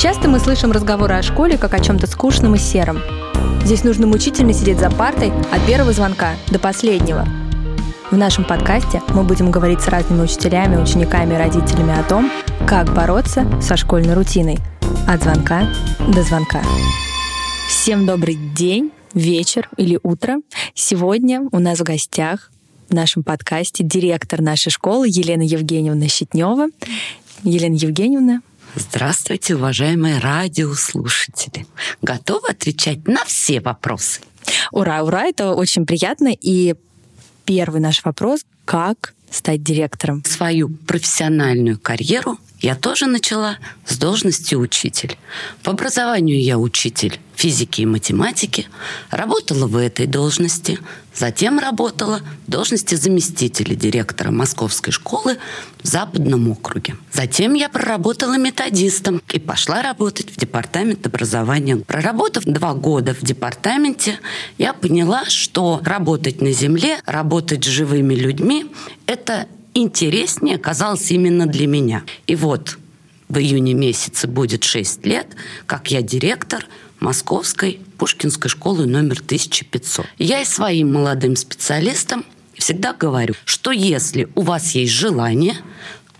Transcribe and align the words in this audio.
Часто 0.00 0.30
мы 0.30 0.40
слышим 0.40 0.72
разговоры 0.72 1.12
о 1.16 1.22
школе 1.22 1.58
как 1.58 1.74
о 1.74 1.78
чем-то 1.78 2.06
скучном 2.06 2.54
и 2.54 2.58
сером. 2.58 3.02
Здесь 3.62 3.84
нужно 3.84 4.06
мучительно 4.06 4.54
сидеть 4.54 4.78
за 4.78 4.90
партой 4.90 5.30
от 5.52 5.66
первого 5.66 5.92
звонка 5.92 6.36
до 6.48 6.58
последнего. 6.58 7.28
В 8.10 8.16
нашем 8.16 8.44
подкасте 8.44 9.02
мы 9.08 9.24
будем 9.24 9.50
говорить 9.50 9.82
с 9.82 9.88
разными 9.88 10.22
учителями, 10.22 10.82
учениками 10.82 11.34
и 11.34 11.36
родителями 11.36 12.00
о 12.00 12.02
том, 12.02 12.32
как 12.66 12.94
бороться 12.94 13.46
со 13.60 13.76
школьной 13.76 14.14
рутиной. 14.14 14.56
От 15.06 15.22
звонка 15.22 15.68
до 16.08 16.22
звонка. 16.22 16.62
Всем 17.68 18.06
добрый 18.06 18.36
день, 18.56 18.92
вечер 19.12 19.68
или 19.76 20.00
утро. 20.02 20.38
Сегодня 20.72 21.42
у 21.52 21.58
нас 21.58 21.78
в 21.78 21.82
гостях 21.82 22.50
в 22.88 22.94
нашем 22.94 23.22
подкасте 23.22 23.84
директор 23.84 24.40
нашей 24.40 24.70
школы 24.70 25.08
Елена 25.08 25.42
Евгеньевна 25.42 26.08
Щитнева. 26.08 26.68
Елена 27.42 27.74
Евгеньевна, 27.74 28.40
Здравствуйте, 28.74 29.56
уважаемые 29.56 30.18
радиослушатели. 30.18 31.66
Готовы 32.02 32.48
отвечать 32.48 33.06
на 33.08 33.24
все 33.24 33.60
вопросы? 33.60 34.20
Ура, 34.70 35.02
ура, 35.02 35.24
это 35.24 35.52
очень 35.54 35.86
приятно. 35.86 36.28
И 36.28 36.76
первый 37.44 37.80
наш 37.80 38.04
вопрос— 38.04 38.44
как 38.64 39.14
стать 39.30 39.62
директором? 39.64 40.22
Свою 40.24 40.68
профессиональную 40.68 41.78
карьеру 41.80 42.38
я 42.60 42.74
тоже 42.74 43.06
начала 43.06 43.58
с 43.86 43.96
должности 43.96 44.54
учитель. 44.54 45.16
По 45.62 45.72
образованию 45.72 46.42
я 46.42 46.58
учитель 46.58 47.18
физики 47.34 47.80
и 47.80 47.86
математики. 47.86 48.66
Работала 49.10 49.66
в 49.66 49.76
этой 49.76 50.06
должности. 50.06 50.78
Затем 51.14 51.58
работала 51.58 52.20
в 52.46 52.50
должности 52.50 52.96
заместителя 52.96 53.74
директора 53.74 54.30
Московской 54.30 54.92
школы 54.92 55.38
в 55.82 55.86
Западном 55.86 56.50
округе. 56.50 56.96
Затем 57.12 57.54
я 57.54 57.70
проработала 57.70 58.36
методистом 58.36 59.22
и 59.32 59.38
пошла 59.38 59.80
работать 59.80 60.30
в 60.30 60.36
департамент 60.36 61.06
образования. 61.06 61.76
Проработав 61.76 62.44
два 62.44 62.74
года 62.74 63.14
в 63.14 63.22
департаменте, 63.22 64.20
я 64.58 64.74
поняла, 64.74 65.24
что 65.24 65.80
работать 65.82 66.42
на 66.42 66.52
земле, 66.52 67.00
работать 67.06 67.64
с 67.64 67.68
живыми 67.68 68.14
людьми– 68.14 68.66
это 69.06 69.46
интереснее 69.74 70.56
оказалось 70.56 71.10
именно 71.10 71.46
для 71.46 71.66
меня. 71.66 72.04
И 72.26 72.36
вот 72.36 72.78
в 73.28 73.38
июне 73.38 73.74
месяце 73.74 74.26
будет 74.26 74.64
6 74.64 75.06
лет, 75.06 75.28
как 75.66 75.90
я 75.90 76.02
директор 76.02 76.66
Московской 76.98 77.80
Пушкинской 77.96 78.50
школы 78.50 78.86
номер 78.86 79.20
1500. 79.24 80.06
Я 80.18 80.42
и 80.42 80.44
своим 80.44 80.92
молодым 80.92 81.36
специалистам 81.36 82.24
всегда 82.54 82.92
говорю, 82.92 83.34
что 83.44 83.70
если 83.70 84.28
у 84.34 84.42
вас 84.42 84.72
есть 84.72 84.92
желание, 84.92 85.56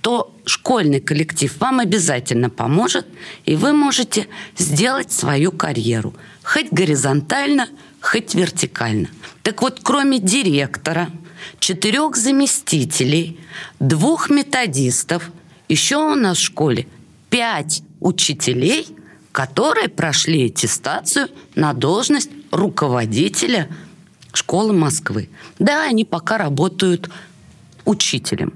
то 0.01 0.35
школьный 0.47 1.01
коллектив 1.01 1.55
вам 1.61 1.81
обязательно 1.81 2.48
поможет, 2.48 3.07
и 3.45 3.57
вы 3.57 3.73
можете 3.73 4.27
сделать 4.57 5.12
свою 5.12 5.53
карьеру. 5.53 6.14
Хоть 6.42 6.73
горизонтально, 6.73 7.69
хоть 8.01 8.35
вертикально. 8.35 9.09
Так 9.42 9.61
вот, 9.61 9.81
кроме 9.83 10.19
директора, 10.19 11.11
четырех 11.58 12.16
заместителей, 12.16 13.41
двух 13.78 14.30
методистов, 14.30 15.30
еще 15.69 15.96
у 15.96 16.14
нас 16.14 16.38
в 16.38 16.42
школе 16.42 16.86
пять 17.28 17.83
учителей, 18.00 18.86
которые 19.33 19.88
прошли 19.88 20.46
аттестацию 20.46 21.28
на 21.55 21.72
должность 21.72 22.30
руководителя 22.50 23.68
школы 24.33 24.72
Москвы. 24.72 25.28
Да, 25.58 25.84
они 25.84 26.05
пока 26.05 26.38
работают 26.38 27.11
учителем. 27.84 28.52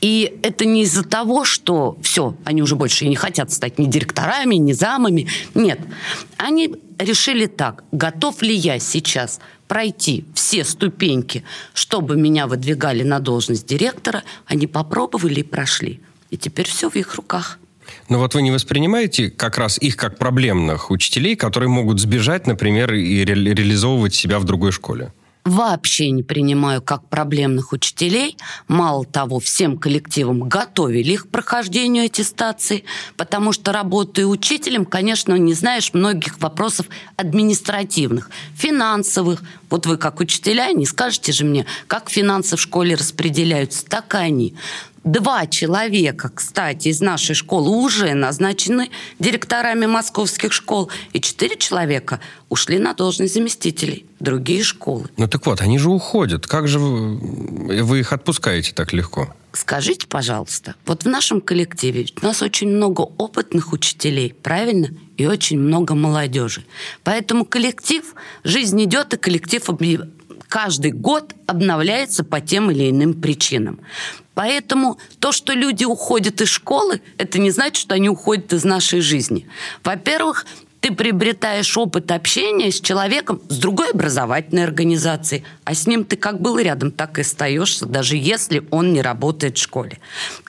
И 0.00 0.38
это 0.42 0.66
не 0.66 0.82
из-за 0.82 1.02
того, 1.02 1.44
что 1.44 1.96
все, 2.02 2.36
они 2.44 2.62
уже 2.62 2.76
больше 2.76 3.06
не 3.06 3.16
хотят 3.16 3.50
стать 3.50 3.78
ни 3.78 3.86
директорами, 3.86 4.56
ни 4.56 4.72
замами. 4.72 5.28
Нет. 5.54 5.80
Они 6.36 6.74
решили 6.98 7.46
так, 7.46 7.84
готов 7.90 8.42
ли 8.42 8.54
я 8.54 8.78
сейчас 8.78 9.40
пройти 9.74 10.24
все 10.34 10.62
ступеньки, 10.62 11.42
чтобы 11.72 12.16
меня 12.16 12.46
выдвигали 12.46 13.02
на 13.02 13.18
должность 13.18 13.66
директора, 13.66 14.22
они 14.46 14.68
попробовали 14.68 15.40
и 15.40 15.42
прошли. 15.42 16.00
И 16.30 16.36
теперь 16.36 16.68
все 16.68 16.88
в 16.88 16.94
их 16.94 17.16
руках. 17.16 17.58
Но 18.08 18.20
вот 18.20 18.36
вы 18.36 18.42
не 18.42 18.52
воспринимаете 18.52 19.30
как 19.30 19.58
раз 19.58 19.78
их 19.78 19.96
как 19.96 20.16
проблемных 20.16 20.92
учителей, 20.92 21.34
которые 21.34 21.70
могут 21.70 21.98
сбежать, 21.98 22.46
например, 22.46 22.94
и 22.94 23.24
ре- 23.24 23.34
реализовывать 23.34 24.14
себя 24.14 24.38
в 24.38 24.44
другой 24.44 24.70
школе? 24.70 25.12
Вообще 25.44 26.10
не 26.10 26.22
принимаю 26.22 26.80
как 26.80 27.08
проблемных 27.08 27.72
учителей. 27.72 28.36
Мало 28.66 29.04
того, 29.04 29.40
всем 29.40 29.76
коллективам 29.76 30.48
готовили 30.48 31.12
их 31.12 31.24
к 31.24 31.28
прохождению 31.28 32.06
аттестации, 32.06 32.84
потому 33.16 33.52
что, 33.52 33.72
работая 33.72 34.26
учителем, 34.26 34.86
конечно, 34.86 35.34
не 35.34 35.54
знаешь 35.54 35.92
многих 35.92 36.40
вопросов 36.40 36.86
административных, 37.16 38.30
финансовых. 38.54 39.42
Вот 39.68 39.86
вы, 39.86 39.98
как 39.98 40.20
учителя, 40.20 40.72
не 40.72 40.86
скажете 40.86 41.32
же 41.32 41.44
мне, 41.44 41.66
как 41.86 42.08
финансы 42.10 42.56
в 42.56 42.60
школе 42.60 42.94
распределяются, 42.94 43.84
так 43.84 44.14
и 44.14 44.18
они. 44.18 44.54
Два 45.04 45.46
человека, 45.46 46.30
кстати, 46.34 46.88
из 46.88 47.02
нашей 47.02 47.34
школы 47.34 47.68
уже 47.70 48.14
назначены 48.14 48.90
директорами 49.18 49.84
московских 49.84 50.54
школ, 50.54 50.90
и 51.12 51.20
четыре 51.20 51.56
человека 51.56 52.20
ушли 52.48 52.78
на 52.78 52.94
должность 52.94 53.34
заместителей 53.34 54.06
другие 54.18 54.64
школы. 54.64 55.10
Ну 55.18 55.28
так 55.28 55.44
вот, 55.44 55.60
они 55.60 55.78
же 55.78 55.90
уходят. 55.90 56.46
Как 56.46 56.68
же 56.68 56.78
вы, 56.78 57.82
вы 57.82 58.00
их 58.00 58.14
отпускаете 58.14 58.72
так 58.72 58.94
легко? 58.94 59.34
Скажите, 59.52 60.06
пожалуйста, 60.08 60.74
вот 60.86 61.04
в 61.04 61.08
нашем 61.08 61.40
коллективе 61.40 62.06
у 62.20 62.24
нас 62.24 62.42
очень 62.42 62.68
много 62.68 63.02
опытных 63.02 63.72
учителей, 63.72 64.34
правильно? 64.42 64.88
И 65.16 65.26
очень 65.26 65.60
много 65.60 65.94
молодежи. 65.94 66.64
Поэтому 67.04 67.44
коллектив, 67.44 68.14
жизнь 68.42 68.82
идет, 68.82 69.14
и 69.14 69.16
коллектив 69.16 69.62
каждый 70.54 70.92
год 70.92 71.34
обновляется 71.48 72.22
по 72.22 72.40
тем 72.40 72.70
или 72.70 72.88
иным 72.88 73.14
причинам. 73.14 73.80
Поэтому 74.34 75.00
то, 75.18 75.32
что 75.32 75.52
люди 75.52 75.84
уходят 75.84 76.40
из 76.40 76.46
школы, 76.46 77.00
это 77.18 77.40
не 77.40 77.50
значит, 77.50 77.74
что 77.74 77.96
они 77.96 78.08
уходят 78.08 78.52
из 78.52 78.62
нашей 78.62 79.00
жизни. 79.00 79.48
Во-первых, 79.82 80.46
ты 80.78 80.92
приобретаешь 80.92 81.76
опыт 81.76 82.12
общения 82.12 82.70
с 82.70 82.80
человеком 82.80 83.42
с 83.48 83.58
другой 83.58 83.90
образовательной 83.90 84.62
организацией, 84.62 85.42
а 85.64 85.74
с 85.74 85.88
ним 85.88 86.04
ты 86.04 86.14
как 86.14 86.40
был 86.40 86.56
рядом, 86.56 86.92
так 86.92 87.18
и 87.18 87.22
остаешься, 87.22 87.86
даже 87.86 88.16
если 88.16 88.62
он 88.70 88.92
не 88.92 89.02
работает 89.02 89.58
в 89.58 89.60
школе. 89.60 89.98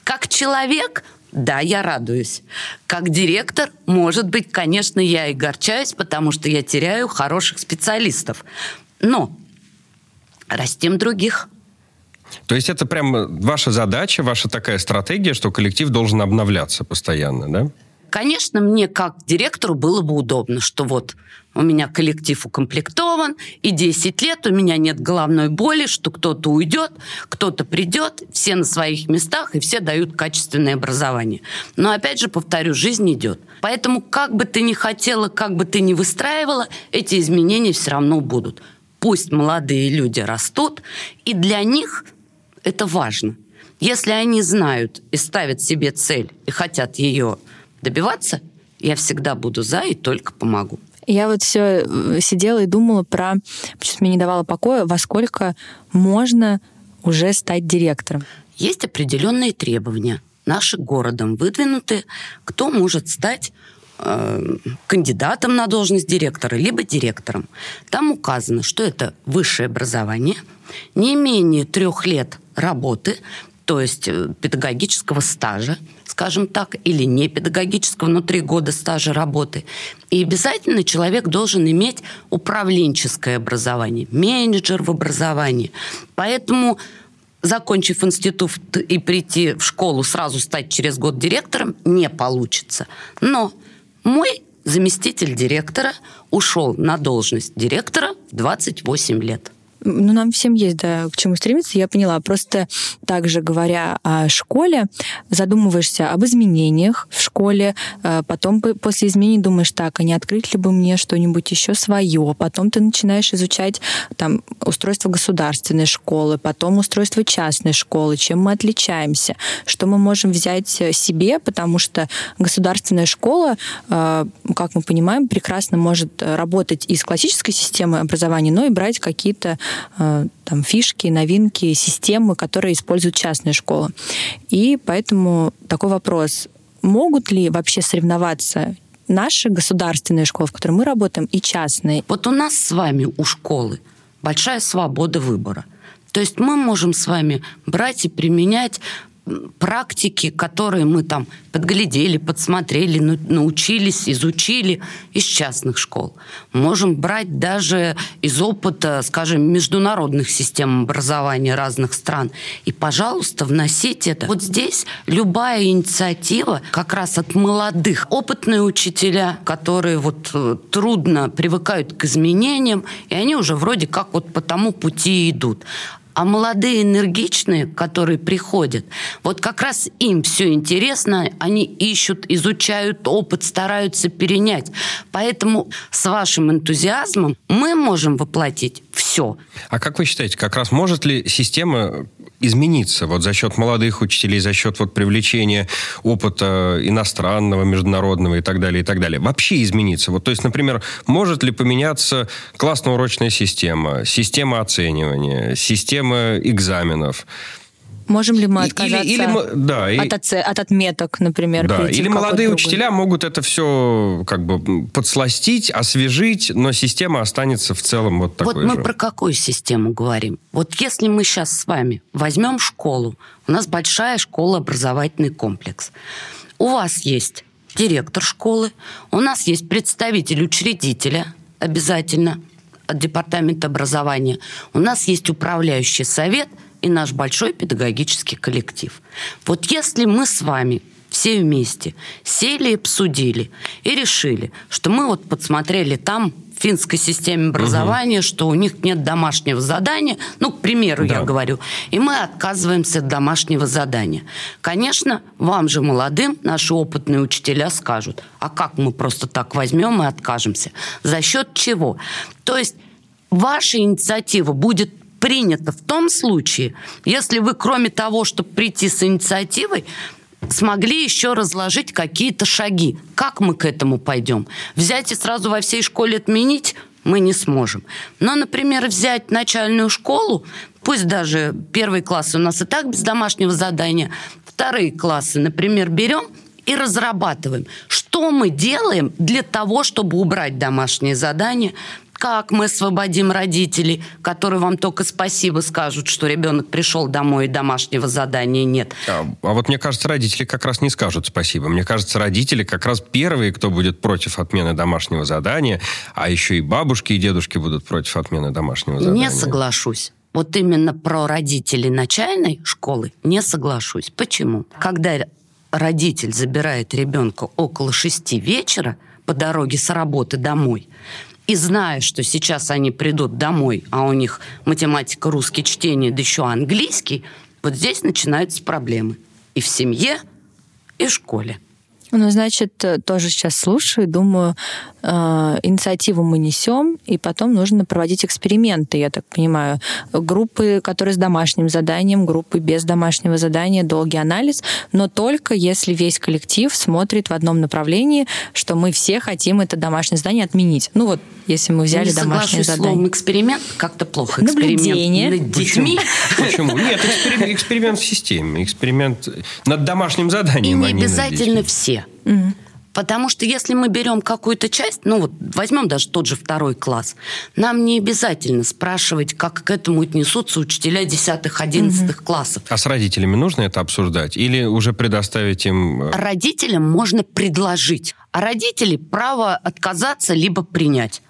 Как 0.04 0.28
человек, 0.28 1.02
да, 1.32 1.58
я 1.58 1.82
радуюсь. 1.82 2.42
Как 2.86 3.10
директор, 3.10 3.70
может 3.86 4.28
быть, 4.28 4.52
конечно, 4.52 5.00
я 5.00 5.26
и 5.26 5.34
горчаюсь, 5.34 5.94
потому 5.94 6.30
что 6.30 6.48
я 6.48 6.62
теряю 6.62 7.08
хороших 7.08 7.58
специалистов. 7.58 8.44
Но 9.00 9.32
растим 10.48 10.98
других. 10.98 11.48
То 12.46 12.54
есть 12.54 12.68
это 12.68 12.86
прям 12.86 13.40
ваша 13.40 13.70
задача, 13.70 14.22
ваша 14.22 14.48
такая 14.48 14.78
стратегия, 14.78 15.34
что 15.34 15.50
коллектив 15.50 15.88
должен 15.90 16.20
обновляться 16.20 16.84
постоянно, 16.84 17.50
да? 17.50 17.70
Конечно, 18.10 18.60
мне 18.60 18.88
как 18.88 19.16
директору 19.26 19.74
было 19.74 20.00
бы 20.00 20.14
удобно, 20.14 20.60
что 20.60 20.84
вот 20.84 21.16
у 21.54 21.62
меня 21.62 21.88
коллектив 21.88 22.46
укомплектован, 22.46 23.36
и 23.62 23.70
10 23.70 24.22
лет 24.22 24.46
у 24.46 24.54
меня 24.54 24.76
нет 24.76 25.00
головной 25.00 25.48
боли, 25.48 25.86
что 25.86 26.10
кто-то 26.10 26.50
уйдет, 26.50 26.92
кто-то 27.28 27.64
придет, 27.64 28.22
все 28.32 28.54
на 28.54 28.64
своих 28.64 29.08
местах, 29.08 29.54
и 29.54 29.60
все 29.60 29.80
дают 29.80 30.16
качественное 30.16 30.74
образование. 30.74 31.40
Но 31.76 31.90
опять 31.90 32.20
же, 32.20 32.28
повторю, 32.28 32.74
жизнь 32.74 33.10
идет. 33.12 33.40
Поэтому 33.60 34.00
как 34.00 34.34
бы 34.34 34.44
ты 34.44 34.60
ни 34.62 34.74
хотела, 34.74 35.28
как 35.28 35.56
бы 35.56 35.64
ты 35.64 35.80
ни 35.80 35.94
выстраивала, 35.94 36.68
эти 36.92 37.18
изменения 37.18 37.72
все 37.72 37.92
равно 37.92 38.20
будут. 38.20 38.62
Пусть 39.06 39.30
молодые 39.30 39.88
люди 39.90 40.18
растут, 40.18 40.82
и 41.24 41.32
для 41.32 41.62
них 41.62 42.06
это 42.64 42.86
важно. 42.86 43.36
Если 43.78 44.10
они 44.10 44.42
знают 44.42 45.00
и 45.12 45.16
ставят 45.16 45.62
себе 45.62 45.92
цель 45.92 46.32
и 46.44 46.50
хотят 46.50 46.96
ее 46.96 47.38
добиваться, 47.82 48.40
я 48.80 48.96
всегда 48.96 49.36
буду 49.36 49.62
за 49.62 49.82
и 49.82 49.94
только 49.94 50.32
помогу. 50.32 50.80
Я 51.06 51.28
вот 51.28 51.44
все 51.44 51.84
э, 51.86 52.18
сидела 52.20 52.64
и 52.64 52.66
думала 52.66 53.04
про, 53.04 53.34
что 53.78 53.98
мне 54.00 54.10
не 54.10 54.18
давало 54.18 54.42
покоя, 54.42 54.86
во 54.86 54.98
сколько 54.98 55.54
можно 55.92 56.60
уже 57.04 57.32
стать 57.32 57.64
директором. 57.64 58.24
Есть 58.56 58.84
определенные 58.84 59.52
требования, 59.52 60.20
наши 60.46 60.78
городом 60.78 61.36
выдвинуты, 61.36 62.04
кто 62.44 62.70
может 62.70 63.06
стать 63.06 63.52
кандидатом 64.86 65.56
на 65.56 65.66
должность 65.66 66.06
директора, 66.06 66.56
либо 66.56 66.82
директором. 66.82 67.48
Там 67.90 68.12
указано, 68.12 68.62
что 68.62 68.82
это 68.82 69.14
высшее 69.24 69.66
образование, 69.66 70.36
не 70.94 71.16
менее 71.16 71.64
трех 71.64 72.06
лет 72.06 72.38
работы, 72.54 73.16
то 73.64 73.80
есть 73.80 74.06
э, 74.06 74.28
педагогического 74.40 75.20
стажа, 75.20 75.76
скажем 76.04 76.46
так, 76.46 76.76
или 76.84 77.02
не 77.02 77.28
педагогического, 77.28 78.08
но 78.08 78.20
три 78.20 78.40
года 78.40 78.70
стажа 78.70 79.12
работы. 79.12 79.64
И 80.08 80.22
обязательно 80.22 80.84
человек 80.84 81.26
должен 81.26 81.68
иметь 81.68 82.02
управленческое 82.30 83.36
образование, 83.36 84.06
менеджер 84.12 84.84
в 84.84 84.90
образовании. 84.90 85.72
Поэтому 86.14 86.78
закончив 87.42 88.04
институт 88.04 88.52
и 88.76 88.98
прийти 88.98 89.54
в 89.54 89.62
школу, 89.62 90.04
сразу 90.04 90.38
стать 90.38 90.70
через 90.70 90.96
год 90.96 91.18
директором, 91.18 91.74
не 91.84 92.08
получится. 92.08 92.86
Но 93.20 93.52
Мой 94.06 94.44
заместитель 94.62 95.34
директора 95.34 95.92
ушел 96.30 96.74
на 96.74 96.96
должность 96.96 97.54
директора 97.56 98.10
в 98.30 98.36
28 98.36 99.20
лет. 99.20 99.50
Ну, 99.80 100.12
нам 100.12 100.30
всем 100.30 100.54
есть, 100.54 100.76
да, 100.76 101.08
к 101.12 101.16
чему 101.16 101.34
стремиться, 101.34 101.76
я 101.76 101.88
поняла. 101.88 102.20
Просто 102.20 102.68
также 103.06 103.40
говоря 103.40 103.98
о 104.02 104.28
школе, 104.28 104.86
задумываешься 105.30 106.10
об 106.10 106.24
изменениях 106.24 107.08
в 107.10 107.20
школе, 107.20 107.74
э, 108.02 108.22
потом 108.26 108.60
после 108.60 109.08
изменений 109.08 109.38
думаешь, 109.38 109.72
так, 109.72 110.00
а 110.00 110.02
не 110.02 110.12
открыть 110.12 110.52
ли 110.52 110.58
бы 110.58 110.72
мне 110.72 110.96
что-нибудь 110.96 111.50
еще 111.50 111.74
свое? 111.74 112.34
Потом 112.38 112.70
ты 112.70 112.80
начинаешь 112.80 113.32
изучать 113.32 113.80
там 114.16 114.42
устройство 114.64 115.08
государственной 115.08 115.86
школы, 115.86 116.38
потом 116.38 116.78
устройство 116.78 117.24
частной 117.24 117.72
школы, 117.72 118.16
чем 118.16 118.40
мы 118.40 118.52
отличаемся, 118.52 119.36
что 119.64 119.86
мы 119.86 119.98
можем 119.98 120.32
взять 120.32 120.68
себе, 120.68 121.38
потому 121.38 121.78
что 121.78 122.08
государственная 122.38 123.06
школа, 123.06 123.56
э, 123.88 124.26
как 124.54 124.74
мы 124.74 124.82
понимаем, 124.82 125.28
прекрасно 125.28 125.76
может 125.76 126.22
работать 126.22 126.84
и 126.88 126.96
с 126.96 127.04
классической 127.04 127.52
системой 127.52 128.00
образования, 128.00 128.50
но 128.50 128.64
и 128.66 128.70
брать 128.70 128.98
какие-то 128.98 129.58
Э, 129.98 130.26
там, 130.44 130.62
фишки, 130.62 131.08
новинки, 131.08 131.72
системы, 131.72 132.36
которые 132.36 132.72
используют 132.96 133.14
частные 133.14 133.52
школы. 133.52 133.90
И 134.48 134.78
поэтому 134.84 135.52
такой 135.68 135.90
вопрос. 135.90 136.48
Могут 136.82 137.30
ли 137.30 137.50
вообще 137.50 137.82
соревноваться 137.82 138.76
наши 139.08 139.48
государственные 139.50 140.24
школы, 140.24 140.46
в 140.46 140.52
которых 140.52 140.78
мы 140.78 140.84
работаем, 140.84 141.28
и 141.32 141.40
частные? 141.40 142.04
Вот 142.08 142.26
у 142.26 142.30
нас 142.30 142.54
с 142.56 142.72
вами 142.72 143.08
у 143.16 143.24
школы 143.24 143.80
большая 144.22 144.60
свобода 144.60 145.20
выбора. 145.20 145.64
То 146.12 146.20
есть 146.20 146.38
мы 146.38 146.56
можем 146.56 146.92
с 146.92 147.06
вами 147.06 147.42
брать 147.66 148.06
и 148.06 148.08
применять 148.08 148.80
практики, 149.58 150.30
которые 150.30 150.84
мы 150.84 151.02
там 151.02 151.26
подглядели, 151.52 152.16
подсмотрели, 152.16 152.98
научились, 152.98 154.08
изучили 154.08 154.80
из 155.12 155.24
частных 155.24 155.78
школ. 155.78 156.16
Можем 156.52 156.96
брать 156.96 157.38
даже 157.38 157.96
из 158.22 158.40
опыта, 158.40 159.02
скажем, 159.02 159.42
международных 159.42 160.30
систем 160.30 160.82
образования 160.82 161.54
разных 161.54 161.92
стран. 161.92 162.30
И, 162.64 162.72
пожалуйста, 162.72 163.44
вносите 163.44 164.10
это. 164.10 164.26
Вот 164.26 164.42
здесь 164.42 164.86
любая 165.06 165.64
инициатива 165.64 166.62
как 166.70 166.94
раз 166.94 167.18
от 167.18 167.34
молодых. 167.34 168.06
Опытные 168.10 168.62
учителя, 168.62 169.38
которые 169.44 169.98
вот 169.98 170.30
э, 170.34 170.56
трудно 170.70 171.28
привыкают 171.30 171.94
к 171.94 172.04
изменениям, 172.04 172.84
и 173.08 173.14
они 173.14 173.34
уже 173.34 173.56
вроде 173.56 173.86
как 173.86 174.12
вот 174.12 174.32
по 174.32 174.40
тому 174.40 174.72
пути 174.72 175.30
идут. 175.30 175.64
А 176.16 176.24
молодые, 176.24 176.80
энергичные, 176.80 177.66
которые 177.66 178.16
приходят, 178.16 178.86
вот 179.22 179.42
как 179.42 179.60
раз 179.60 179.90
им 179.98 180.22
все 180.22 180.50
интересно, 180.50 181.30
они 181.38 181.64
ищут, 181.64 182.24
изучают 182.30 183.06
опыт, 183.06 183.44
стараются 183.44 184.08
перенять. 184.08 184.72
Поэтому 185.12 185.68
с 185.90 186.06
вашим 186.06 186.50
энтузиазмом 186.50 187.36
мы 187.48 187.74
можем 187.74 188.16
воплотить 188.16 188.82
все. 188.92 189.36
А 189.68 189.78
как 189.78 189.98
вы 189.98 190.06
считаете, 190.06 190.38
как 190.38 190.56
раз 190.56 190.72
может 190.72 191.04
ли 191.04 191.28
система 191.28 192.06
измениться 192.40 193.06
вот 193.06 193.22
за 193.22 193.32
счет 193.32 193.58
молодых 193.58 194.02
учителей, 194.02 194.40
за 194.40 194.52
счет 194.52 194.78
вот 194.78 194.94
привлечения 194.94 195.68
опыта 196.02 196.78
иностранного, 196.82 197.64
международного 197.64 198.36
и 198.36 198.40
так 198.40 198.60
далее, 198.60 198.82
и 198.82 198.84
так 198.84 199.00
далее. 199.00 199.20
Вообще 199.20 199.62
измениться. 199.62 200.10
Вот, 200.10 200.24
то 200.24 200.30
есть, 200.30 200.44
например, 200.44 200.82
может 201.06 201.42
ли 201.42 201.50
поменяться 201.50 202.28
классно-урочная 202.56 203.30
система, 203.30 204.04
система 204.04 204.60
оценивания, 204.60 205.54
система 205.54 206.36
экзаменов? 206.38 207.26
Можем 208.08 208.36
ли 208.36 208.46
мы 208.46 208.64
отказаться 208.64 209.04
или, 209.04 209.14
или, 209.14 209.54
да, 209.54 209.86
от, 209.86 210.12
оце, 210.12 210.40
от 210.40 210.58
отметок, 210.58 211.18
например? 211.18 211.66
Да, 211.66 211.88
или 211.88 212.08
молодые 212.08 212.50
учителя 212.50 212.90
могут 212.90 213.24
это 213.24 213.42
все 213.42 214.22
как 214.26 214.44
бы 214.44 214.86
подсластить, 214.86 215.70
освежить, 215.70 216.52
но 216.54 216.72
система 216.72 217.20
останется 217.20 217.74
в 217.74 217.82
целом 217.82 218.20
вот 218.20 218.36
такой 218.36 218.54
Вот 218.54 218.64
мы 218.64 218.82
про 218.82 218.92
какую 218.92 219.32
систему 219.32 219.92
говорим? 219.92 220.38
Вот 220.52 220.74
если 220.74 221.08
мы 221.08 221.24
сейчас 221.24 221.50
с 221.50 221.66
вами 221.66 222.00
возьмем 222.12 222.58
школу, 222.60 223.16
у 223.48 223.52
нас 223.52 223.66
большая 223.66 224.18
школа, 224.18 224.58
образовательный 224.58 225.30
комплекс. 225.30 225.90
У 226.58 226.68
вас 226.68 226.98
есть 227.00 227.44
директор 227.74 228.22
школы, 228.22 228.72
у 229.10 229.20
нас 229.20 229.48
есть 229.48 229.68
представитель 229.68 230.44
учредителя 230.44 231.34
обязательно 231.58 232.40
от 232.86 232.98
департамента 232.98 233.66
образования, 233.66 234.38
у 234.72 234.78
нас 234.78 235.08
есть 235.08 235.28
управляющий 235.28 236.04
совет– 236.04 236.48
и 236.86 236.88
наш 236.88 237.12
большой 237.12 237.52
педагогический 237.52 238.36
коллектив. 238.36 239.02
Вот 239.44 239.66
если 239.66 240.04
мы 240.04 240.24
с 240.24 240.40
вами 240.40 240.82
все 241.10 241.40
вместе 241.40 241.94
сели 242.22 242.70
и 242.70 242.74
обсудили 242.74 243.50
и 243.82 243.94
решили, 243.94 244.52
что 244.68 244.90
мы 244.90 245.06
вот 245.06 245.28
подсмотрели 245.28 245.96
там 245.96 246.32
в 246.56 246.62
финской 246.62 246.98
системе 246.98 247.48
образования, 247.48 248.18
угу. 248.18 248.22
что 248.22 248.48
у 248.48 248.54
них 248.54 248.84
нет 248.84 249.02
домашнего 249.02 249.60
задания, 249.60 250.16
ну, 250.40 250.52
к 250.52 250.60
примеру, 250.60 251.06
да. 251.06 251.16
я 251.16 251.22
говорю, 251.22 251.58
и 251.90 251.98
мы 251.98 252.18
отказываемся 252.18 253.00
от 253.00 253.08
домашнего 253.08 253.66
задания. 253.66 254.22
Конечно, 254.60 255.22
вам 255.38 255.68
же 255.68 255.82
молодым 255.82 256.38
наши 256.42 256.72
опытные 256.72 257.20
учителя 257.20 257.68
скажут, 257.70 258.22
а 258.38 258.48
как 258.48 258.78
мы 258.78 258.92
просто 258.92 259.26
так 259.26 259.54
возьмем 259.54 260.02
и 260.02 260.06
откажемся? 260.06 260.70
За 261.02 261.20
счет 261.20 261.52
чего? 261.54 261.98
То 262.44 262.56
есть 262.56 262.76
ваша 263.30 263.78
инициатива 263.78 264.52
будет 264.52 264.90
принято 265.20 265.72
в 265.72 265.80
том 265.80 266.08
случае, 266.08 266.74
если 267.04 267.38
вы, 267.38 267.54
кроме 267.54 267.90
того, 267.90 268.24
чтобы 268.24 268.50
прийти 268.50 268.88
с 268.88 269.02
инициативой, 269.02 269.84
смогли 270.50 271.02
еще 271.02 271.32
разложить 271.32 271.92
какие-то 271.92 272.44
шаги. 272.44 272.98
Как 273.14 273.40
мы 273.40 273.54
к 273.54 273.64
этому 273.64 273.98
пойдем? 273.98 274.46
Взять 274.74 275.12
и 275.12 275.14
сразу 275.14 275.50
во 275.50 275.60
всей 275.60 275.82
школе 275.82 276.18
отменить 276.18 276.74
мы 277.04 277.20
не 277.20 277.32
сможем. 277.32 277.84
Но, 278.20 278.34
например, 278.34 278.86
взять 278.86 279.30
начальную 279.30 279.88
школу, 279.88 280.44
пусть 280.82 281.06
даже 281.06 281.54
первые 281.72 282.02
классы 282.02 282.36
у 282.36 282.40
нас 282.40 282.60
и 282.60 282.64
так 282.64 282.90
без 282.90 283.02
домашнего 283.02 283.52
задания, 283.52 284.10
вторые 284.44 284.90
классы, 284.90 285.38
например, 285.38 285.88
берем 285.88 286.26
и 286.66 286.74
разрабатываем, 286.74 287.66
что 287.86 288.30
мы 288.32 288.50
делаем 288.50 289.12
для 289.18 289.42
того, 289.42 289.84
чтобы 289.84 290.18
убрать 290.18 290.58
домашние 290.58 291.14
задания, 291.14 291.74
как 292.18 292.50
мы 292.50 292.66
освободим 292.66 293.30
родителей, 293.30 294.02
которые 294.22 294.60
вам 294.60 294.76
только 294.76 295.04
спасибо 295.04 295.60
скажут, 295.60 296.08
что 296.08 296.26
ребенок 296.26 296.68
пришел 296.68 297.08
домой 297.08 297.46
и 297.46 297.48
домашнего 297.48 298.08
задания 298.08 298.64
нет? 298.64 298.94
А, 299.08 299.26
а 299.42 299.52
вот 299.52 299.68
мне 299.68 299.78
кажется, 299.78 300.08
родители 300.08 300.44
как 300.44 300.64
раз 300.64 300.80
не 300.80 300.90
скажут 300.90 301.26
спасибо. 301.26 301.68
Мне 301.68 301.84
кажется, 301.84 302.18
родители 302.18 302.64
как 302.64 302.86
раз 302.86 303.00
первые, 303.00 303.52
кто 303.52 303.70
будет 303.70 304.00
против 304.00 304.38
отмены 304.38 304.74
домашнего 304.74 305.24
задания, 305.24 305.80
а 306.14 306.28
еще 306.28 306.56
и 306.56 306.60
бабушки 306.60 307.12
и 307.12 307.18
дедушки 307.18 307.58
будут 307.58 307.84
против 307.84 308.16
отмены 308.16 308.50
домашнего 308.50 309.00
задания. 309.00 309.28
Не 309.28 309.30
соглашусь. 309.30 310.12
Вот 310.32 310.54
именно 310.54 310.92
про 310.92 311.26
родителей 311.26 311.88
начальной 311.88 312.60
школы 312.62 313.12
не 313.22 313.40
соглашусь. 313.40 314.12
Почему? 314.14 314.66
Когда 314.78 315.24
родитель 315.70 316.32
забирает 316.32 316.92
ребенка 316.94 317.48
около 317.56 317.92
шести 317.92 318.38
вечера 318.38 318.96
по 319.24 319.34
дороге 319.34 319.78
с 319.78 319.90
работы 319.90 320.36
домой, 320.36 320.88
и 321.46 321.54
зная, 321.54 322.00
что 322.00 322.22
сейчас 322.22 322.70
они 322.70 322.90
придут 322.90 323.38
домой, 323.38 323.84
а 323.90 324.04
у 324.04 324.12
них 324.12 324.40
математика, 324.64 325.30
русский, 325.30 325.62
чтение, 325.62 326.10
да 326.10 326.20
еще 326.20 326.44
английский, 326.44 327.24
вот 327.62 327.74
здесь 327.74 328.02
начинаются 328.02 328.62
проблемы. 328.62 329.16
И 329.54 329.60
в 329.60 329.66
семье, 329.66 330.18
и 330.98 331.06
в 331.06 331.10
школе. 331.10 331.58
Ну, 332.12 332.30
значит, 332.30 332.84
э, 332.84 332.98
тоже 332.98 333.30
сейчас 333.30 333.56
слушаю, 333.56 334.06
думаю, 334.06 334.54
э, 335.06 335.58
инициативу 335.62 336.22
мы 336.22 336.38
несем, 336.38 336.98
и 337.06 337.16
потом 337.16 337.54
нужно 337.54 337.84
проводить 337.84 338.24
эксперименты, 338.24 338.98
я 338.98 339.10
так 339.10 339.24
понимаю. 339.26 339.80
Группы, 340.12 340.80
которые 340.82 341.14
с 341.14 341.16
домашним 341.16 341.68
заданием, 341.68 342.26
группы 342.26 342.58
без 342.58 342.84
домашнего 342.84 343.38
задания, 343.38 343.84
долгий 343.84 344.18
анализ, 344.18 344.62
но 344.92 345.08
только 345.08 345.54
если 345.54 345.94
весь 345.94 346.18
коллектив 346.18 346.74
смотрит 346.74 347.30
в 347.30 347.32
одном 347.32 347.60
направлении, 347.60 348.26
что 348.52 348.74
мы 348.74 348.92
все 348.92 349.20
хотим 349.20 349.60
это 349.60 349.76
домашнее 349.76 350.18
задание 350.18 350.44
отменить. 350.44 350.90
Ну 350.94 351.06
вот, 351.06 351.20
если 351.46 351.72
мы 351.72 351.84
взяли 351.84 352.10
ну, 352.10 352.16
домашнее 352.16 352.64
задание. 352.64 352.92
словом 352.92 353.08
эксперимент 353.08 353.62
как-то 353.76 354.04
плохо. 354.04 354.42
Наблюдение. 354.42 355.28
Эксперимент 355.30 355.42
над 355.42 355.50
детьми. 355.50 355.98
Почему? 356.36 356.78
Нет, 356.78 357.00
эксперимент 357.40 357.98
в 357.98 358.04
системе, 358.04 358.64
эксперимент 358.64 359.28
над 359.64 359.84
домашним 359.84 360.30
заданием. 360.30 360.84
И 360.84 360.92
не 360.92 361.02
обязательно 361.02 361.62
все. 361.62 362.04
Угу. 362.24 362.52
Потому 362.96 363.28
что 363.28 363.44
если 363.44 363.74
мы 363.74 363.88
берем 363.88 364.22
какую-то 364.22 364.70
часть, 364.70 365.02
ну 365.04 365.20
вот 365.20 365.32
возьмем 365.38 365.86
даже 365.86 366.08
тот 366.08 366.24
же 366.24 366.34
второй 366.34 366.74
класс, 366.74 367.14
нам 367.54 367.84
не 367.84 367.98
обязательно 367.98 368.64
спрашивать, 368.64 369.34
как 369.34 369.64
к 369.64 369.70
этому 369.70 370.00
отнесутся 370.00 370.60
учителя 370.60 371.04
10-11 371.04 372.04
угу. 372.04 372.24
классов. 372.24 372.62
А 372.70 372.78
с 372.78 372.86
родителями 372.86 373.36
нужно 373.36 373.62
это 373.62 373.80
обсуждать? 373.80 374.38
Или 374.38 374.64
уже 374.64 374.94
предоставить 374.94 375.66
им... 375.66 376.04
Э, 376.04 376.10
Родителям 376.12 376.90
можно 376.90 377.22
предложить, 377.22 378.14
а 378.32 378.40
родители 378.40 378.96
право 378.96 379.54
отказаться 379.56 380.32
либо 380.32 380.64
принять. 380.64 381.20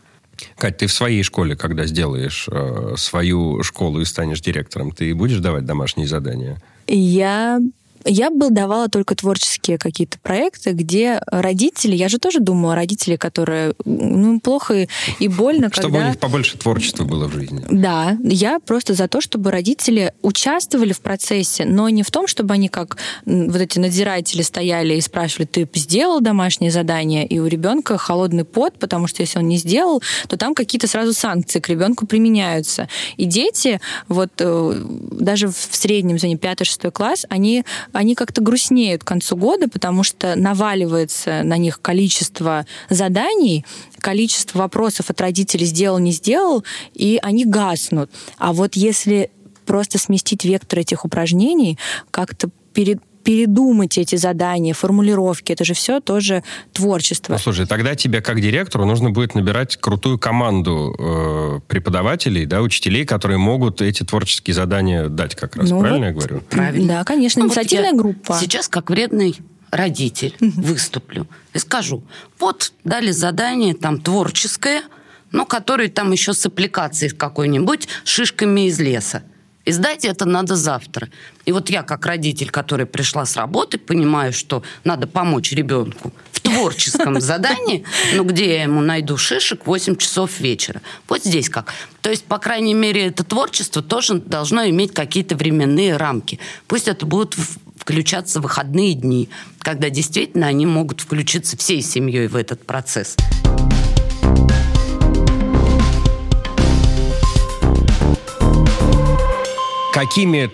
Кать, 0.58 0.76
ты 0.76 0.86
в 0.86 0.92
своей 0.92 1.24
школе, 1.24 1.56
когда 1.56 1.84
сделаешь 1.86 2.46
э, 2.48 2.94
свою 2.96 3.64
школу 3.64 4.00
и 4.00 4.04
станешь 4.04 4.40
директором, 4.40 4.92
ты 4.92 5.12
будешь 5.16 5.38
давать 5.38 5.64
домашние 5.64 6.06
задания? 6.06 6.62
Я 6.86 7.58
Я 8.06 8.30
бы 8.30 8.50
давала 8.50 8.88
только 8.88 9.14
творческие 9.14 9.78
какие-то 9.78 10.18
проекты, 10.20 10.72
где 10.72 11.20
родители, 11.26 11.96
я 11.96 12.08
же 12.08 12.18
тоже 12.18 12.40
думаю 12.40 12.72
о 12.72 12.74
родителях, 12.76 13.18
которые 13.18 13.74
ну, 13.84 14.40
плохо 14.40 14.86
и 15.18 15.28
больно, 15.28 15.68
Чтобы 15.72 15.94
когда... 15.94 16.06
у 16.06 16.08
них 16.10 16.18
побольше 16.18 16.56
творчества 16.56 17.04
было 17.04 17.26
в 17.26 17.32
жизни. 17.32 17.64
Да, 17.70 18.16
я 18.22 18.58
просто 18.60 18.94
за 18.94 19.08
то, 19.08 19.20
чтобы 19.20 19.50
родители 19.50 20.12
участвовали 20.22 20.92
в 20.92 21.00
процессе, 21.00 21.64
но 21.64 21.88
не 21.88 22.02
в 22.02 22.10
том, 22.10 22.26
чтобы 22.26 22.54
они 22.54 22.68
как 22.68 22.96
вот 23.24 23.60
эти 23.60 23.78
надзиратели 23.78 24.42
стояли 24.42 24.94
и 24.94 25.00
спрашивали, 25.00 25.46
ты 25.46 25.68
сделал 25.74 26.20
домашнее 26.20 26.70
задание, 26.70 27.26
и 27.26 27.38
у 27.38 27.46
ребенка 27.46 27.98
холодный 27.98 28.44
пот, 28.44 28.78
потому 28.78 29.06
что 29.06 29.22
если 29.22 29.38
он 29.38 29.48
не 29.48 29.56
сделал, 29.56 30.02
то 30.28 30.36
там 30.36 30.54
какие-то 30.54 30.86
сразу 30.86 31.12
санкции 31.12 31.60
к 31.60 31.68
ребенку 31.68 32.06
применяются. 32.06 32.88
И 33.16 33.24
дети, 33.24 33.80
вот 34.08 34.30
э, 34.38 34.82
даже 35.10 35.48
в 35.48 35.68
среднем, 35.70 36.18
за 36.18 36.26
5-6 36.26 36.90
класс, 36.90 37.26
они, 37.28 37.64
они 37.96 38.14
как-то 38.14 38.40
грустнеют 38.40 39.02
к 39.02 39.06
концу 39.06 39.36
года, 39.36 39.68
потому 39.68 40.02
что 40.02 40.36
наваливается 40.36 41.42
на 41.42 41.56
них 41.56 41.80
количество 41.80 42.66
заданий, 42.90 43.64
количество 43.98 44.58
вопросов 44.58 45.10
от 45.10 45.20
родителей 45.20 45.66
сделал, 45.66 45.98
не 45.98 46.12
сделал, 46.12 46.64
и 46.94 47.18
они 47.22 47.44
гаснут. 47.44 48.10
А 48.38 48.52
вот 48.52 48.76
если 48.76 49.30
просто 49.64 49.98
сместить 49.98 50.44
вектор 50.44 50.78
этих 50.80 51.04
упражнений, 51.04 51.78
как-то 52.10 52.50
перед, 52.72 53.00
передумать 53.26 53.98
эти 53.98 54.14
задания, 54.14 54.72
формулировки, 54.72 55.50
это 55.50 55.64
же 55.64 55.74
все 55.74 55.98
тоже 55.98 56.44
творчество. 56.72 57.32
Ну, 57.32 57.38
слушай, 57.40 57.66
тогда 57.66 57.96
тебе 57.96 58.20
как 58.20 58.40
директору 58.40 58.86
нужно 58.86 59.10
будет 59.10 59.34
набирать 59.34 59.76
крутую 59.78 60.16
команду 60.16 60.94
э, 60.96 61.60
преподавателей, 61.66 62.46
да, 62.46 62.62
учителей, 62.62 63.04
которые 63.04 63.38
могут 63.38 63.82
эти 63.82 64.04
творческие 64.04 64.54
задания 64.54 65.08
дать 65.08 65.34
как 65.34 65.56
раз. 65.56 65.68
Ну 65.70 65.80
Правильно 65.80 66.06
вот. 66.06 66.06
я 66.06 66.12
говорю? 66.12 66.40
Правильно. 66.48 66.86
Да, 66.86 67.04
конечно, 67.04 67.42
Ну, 67.42 67.48
вот 67.48 67.56
инициативная 67.56 67.90
я 67.90 67.96
группа. 67.96 68.38
Сейчас 68.40 68.68
как 68.68 68.90
вредный 68.90 69.34
родитель 69.72 70.36
выступлю 70.38 71.26
и 71.52 71.58
скажу, 71.58 72.04
вот 72.38 72.72
дали 72.84 73.10
задание 73.10 73.74
там 73.74 74.00
творческое, 74.00 74.82
ну, 75.32 75.46
которое 75.46 75.88
там 75.88 76.12
еще 76.12 76.32
с 76.32 76.46
аппликацией 76.46 77.10
какой-нибудь 77.10 77.88
шишками 78.04 78.68
из 78.68 78.78
леса. 78.78 79.24
И 79.66 79.72
сдать 79.72 80.04
это 80.04 80.24
надо 80.26 80.54
завтра. 80.54 81.08
И 81.44 81.52
вот 81.52 81.70
я, 81.70 81.82
как 81.82 82.06
родитель, 82.06 82.50
который 82.50 82.86
пришла 82.86 83.26
с 83.26 83.36
работы, 83.36 83.78
понимаю, 83.78 84.32
что 84.32 84.62
надо 84.84 85.08
помочь 85.08 85.52
ребенку 85.52 86.12
в 86.30 86.40
творческом 86.40 87.20
задании, 87.20 87.84
ну, 88.14 88.22
где 88.22 88.54
я 88.54 88.62
ему 88.62 88.80
найду 88.80 89.16
шишек 89.16 89.64
в 89.64 89.66
8 89.66 89.96
часов 89.96 90.38
вечера. 90.38 90.82
Вот 91.08 91.24
здесь 91.24 91.48
как. 91.48 91.74
То 92.00 92.10
есть, 92.10 92.24
по 92.24 92.38
крайней 92.38 92.74
мере, 92.74 93.06
это 93.06 93.24
творчество 93.24 93.82
тоже 93.82 94.14
должно 94.14 94.68
иметь 94.68 94.94
какие-то 94.94 95.34
временные 95.34 95.96
рамки. 95.96 96.38
Пусть 96.68 96.86
это 96.86 97.04
будут 97.04 97.36
включаться 97.76 98.40
выходные 98.40 98.94
дни, 98.94 99.28
когда 99.58 99.90
действительно 99.90 100.46
они 100.46 100.64
могут 100.64 101.00
включиться 101.00 101.56
всей 101.56 101.82
семьей 101.82 102.28
в 102.28 102.36
этот 102.36 102.64
процесс. 102.64 103.16
Какими, 109.96 110.50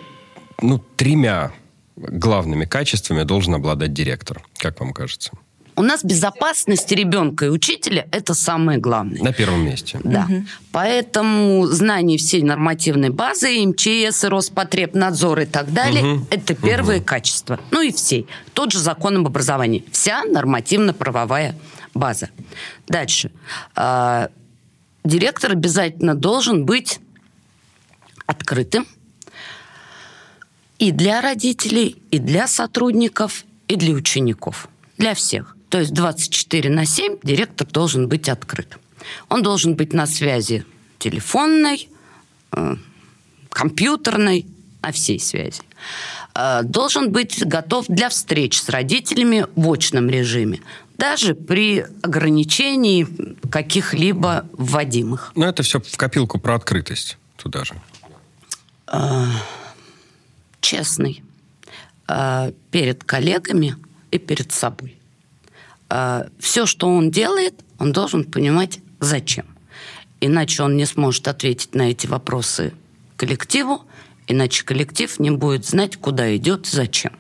ну, 0.61 0.79
тремя 0.97 1.51
главными 1.97 2.65
качествами 2.65 3.25
должен 3.25 3.55
обладать 3.57 3.93
директор, 3.93 4.41
как 4.57 4.79
вам 4.79 4.93
кажется? 4.93 5.33
У 5.75 5.83
нас 5.83 6.05
безопасность 6.05 6.93
ребенка 6.93 7.47
и 7.47 7.49
учителя– 7.49 8.07
это 8.13 8.35
самое 8.35 8.79
главное. 8.79 9.21
На 9.21 9.33
первом 9.33 9.65
месте. 9.65 9.99
Да. 10.05 10.29
Поэтому 10.71 11.67
знание 11.67 12.19
всей 12.19 12.43
нормативной 12.43 13.11
базы, 13.11 13.67
МЧС, 13.67 14.23
Роспотребнадзор 14.23 15.41
и 15.41 15.47
так 15.47 15.73
далее 15.73 16.05
Мгм. 16.05 16.27
это 16.31 16.55
первое 16.55 17.01
качество. 17.01 17.59
Ну 17.73 17.81
и 17.83 17.91
всей. 17.91 18.29
Тот 18.53 18.71
же 18.71 18.79
закон 18.79 19.17
об 19.17 19.27
образовании. 19.27 19.85
Вся 19.91 20.23
нормативно-правовая 20.23 21.57
база. 21.95 22.31
Дальше. 22.87 23.33
А, 23.75 24.29
Директор 25.05 25.51
обязательно 25.51 26.15
должен 26.15 26.65
быть 26.65 27.01
открытым 28.27 28.87
и 30.83 30.91
для 30.91 31.21
родителей, 31.21 32.03
и 32.11 32.19
для 32.19 32.49
сотрудников, 32.49 33.45
и 33.69 33.77
для 33.77 33.95
учеников. 33.95 34.69
Для 34.99 35.15
всех. 35.15 35.57
То 35.69 35.79
есть 35.79 35.93
24 35.93 36.71
на 36.71 36.87
7 36.87 37.19
директор 37.23 37.69
должен 37.69 38.09
быть 38.09 38.29
открыт. 38.29 38.77
Он 39.29 39.43
должен 39.45 39.77
быть 39.77 39.93
на 39.93 40.07
связи 40.07 40.65
телефонной, 40.99 41.89
э, 42.51 42.75
компьютерной, 43.49 44.45
на 44.83 44.91
всей 44.91 45.21
связи. 45.21 45.63
Э, 46.35 46.63
Должен 46.65 47.13
быть 47.13 47.47
готов 47.47 47.87
для 47.87 48.09
встреч 48.09 48.61
с 48.61 48.69
родителями 48.69 49.47
в 49.55 49.73
очном 49.73 50.11
режиме, 50.11 50.63
даже 50.99 51.37
при 51.37 51.87
ограничении 52.03 53.07
каких-либо 53.51 54.47
вводимых. 54.53 55.31
Но 55.37 55.47
это 55.47 55.63
все 55.63 55.79
в 55.79 55.97
копилку 55.97 56.41
про 56.41 56.57
открытость 56.57 57.19
туда 57.37 57.65
же. 57.65 57.75
Честный 60.63 61.23
э, 62.09 62.53
перед 62.71 63.05
коллегами 63.05 63.77
и 64.11 64.19
перед 64.19 64.53
собой. 64.53 64.97
все, 66.39 66.67
что 66.67 66.89
он 66.89 67.11
делает, 67.11 67.55
он 67.79 67.93
должен 67.93 68.25
понимать, 68.25 68.81
зачем. 69.01 69.45
Иначе 70.21 70.63
он 70.63 70.77
не 70.77 70.87
сможет 70.87 71.29
ответить 71.29 71.75
на 71.75 71.91
эти 71.91 72.07
вопросы 72.07 72.73
коллективу, 73.17 73.85
иначе 74.29 74.65
коллектив 74.65 75.19
не 75.19 75.31
будет 75.31 75.67
знать, 75.67 75.97
куда 75.97 76.35
идет, 76.37 76.67
зачем. 76.67 77.13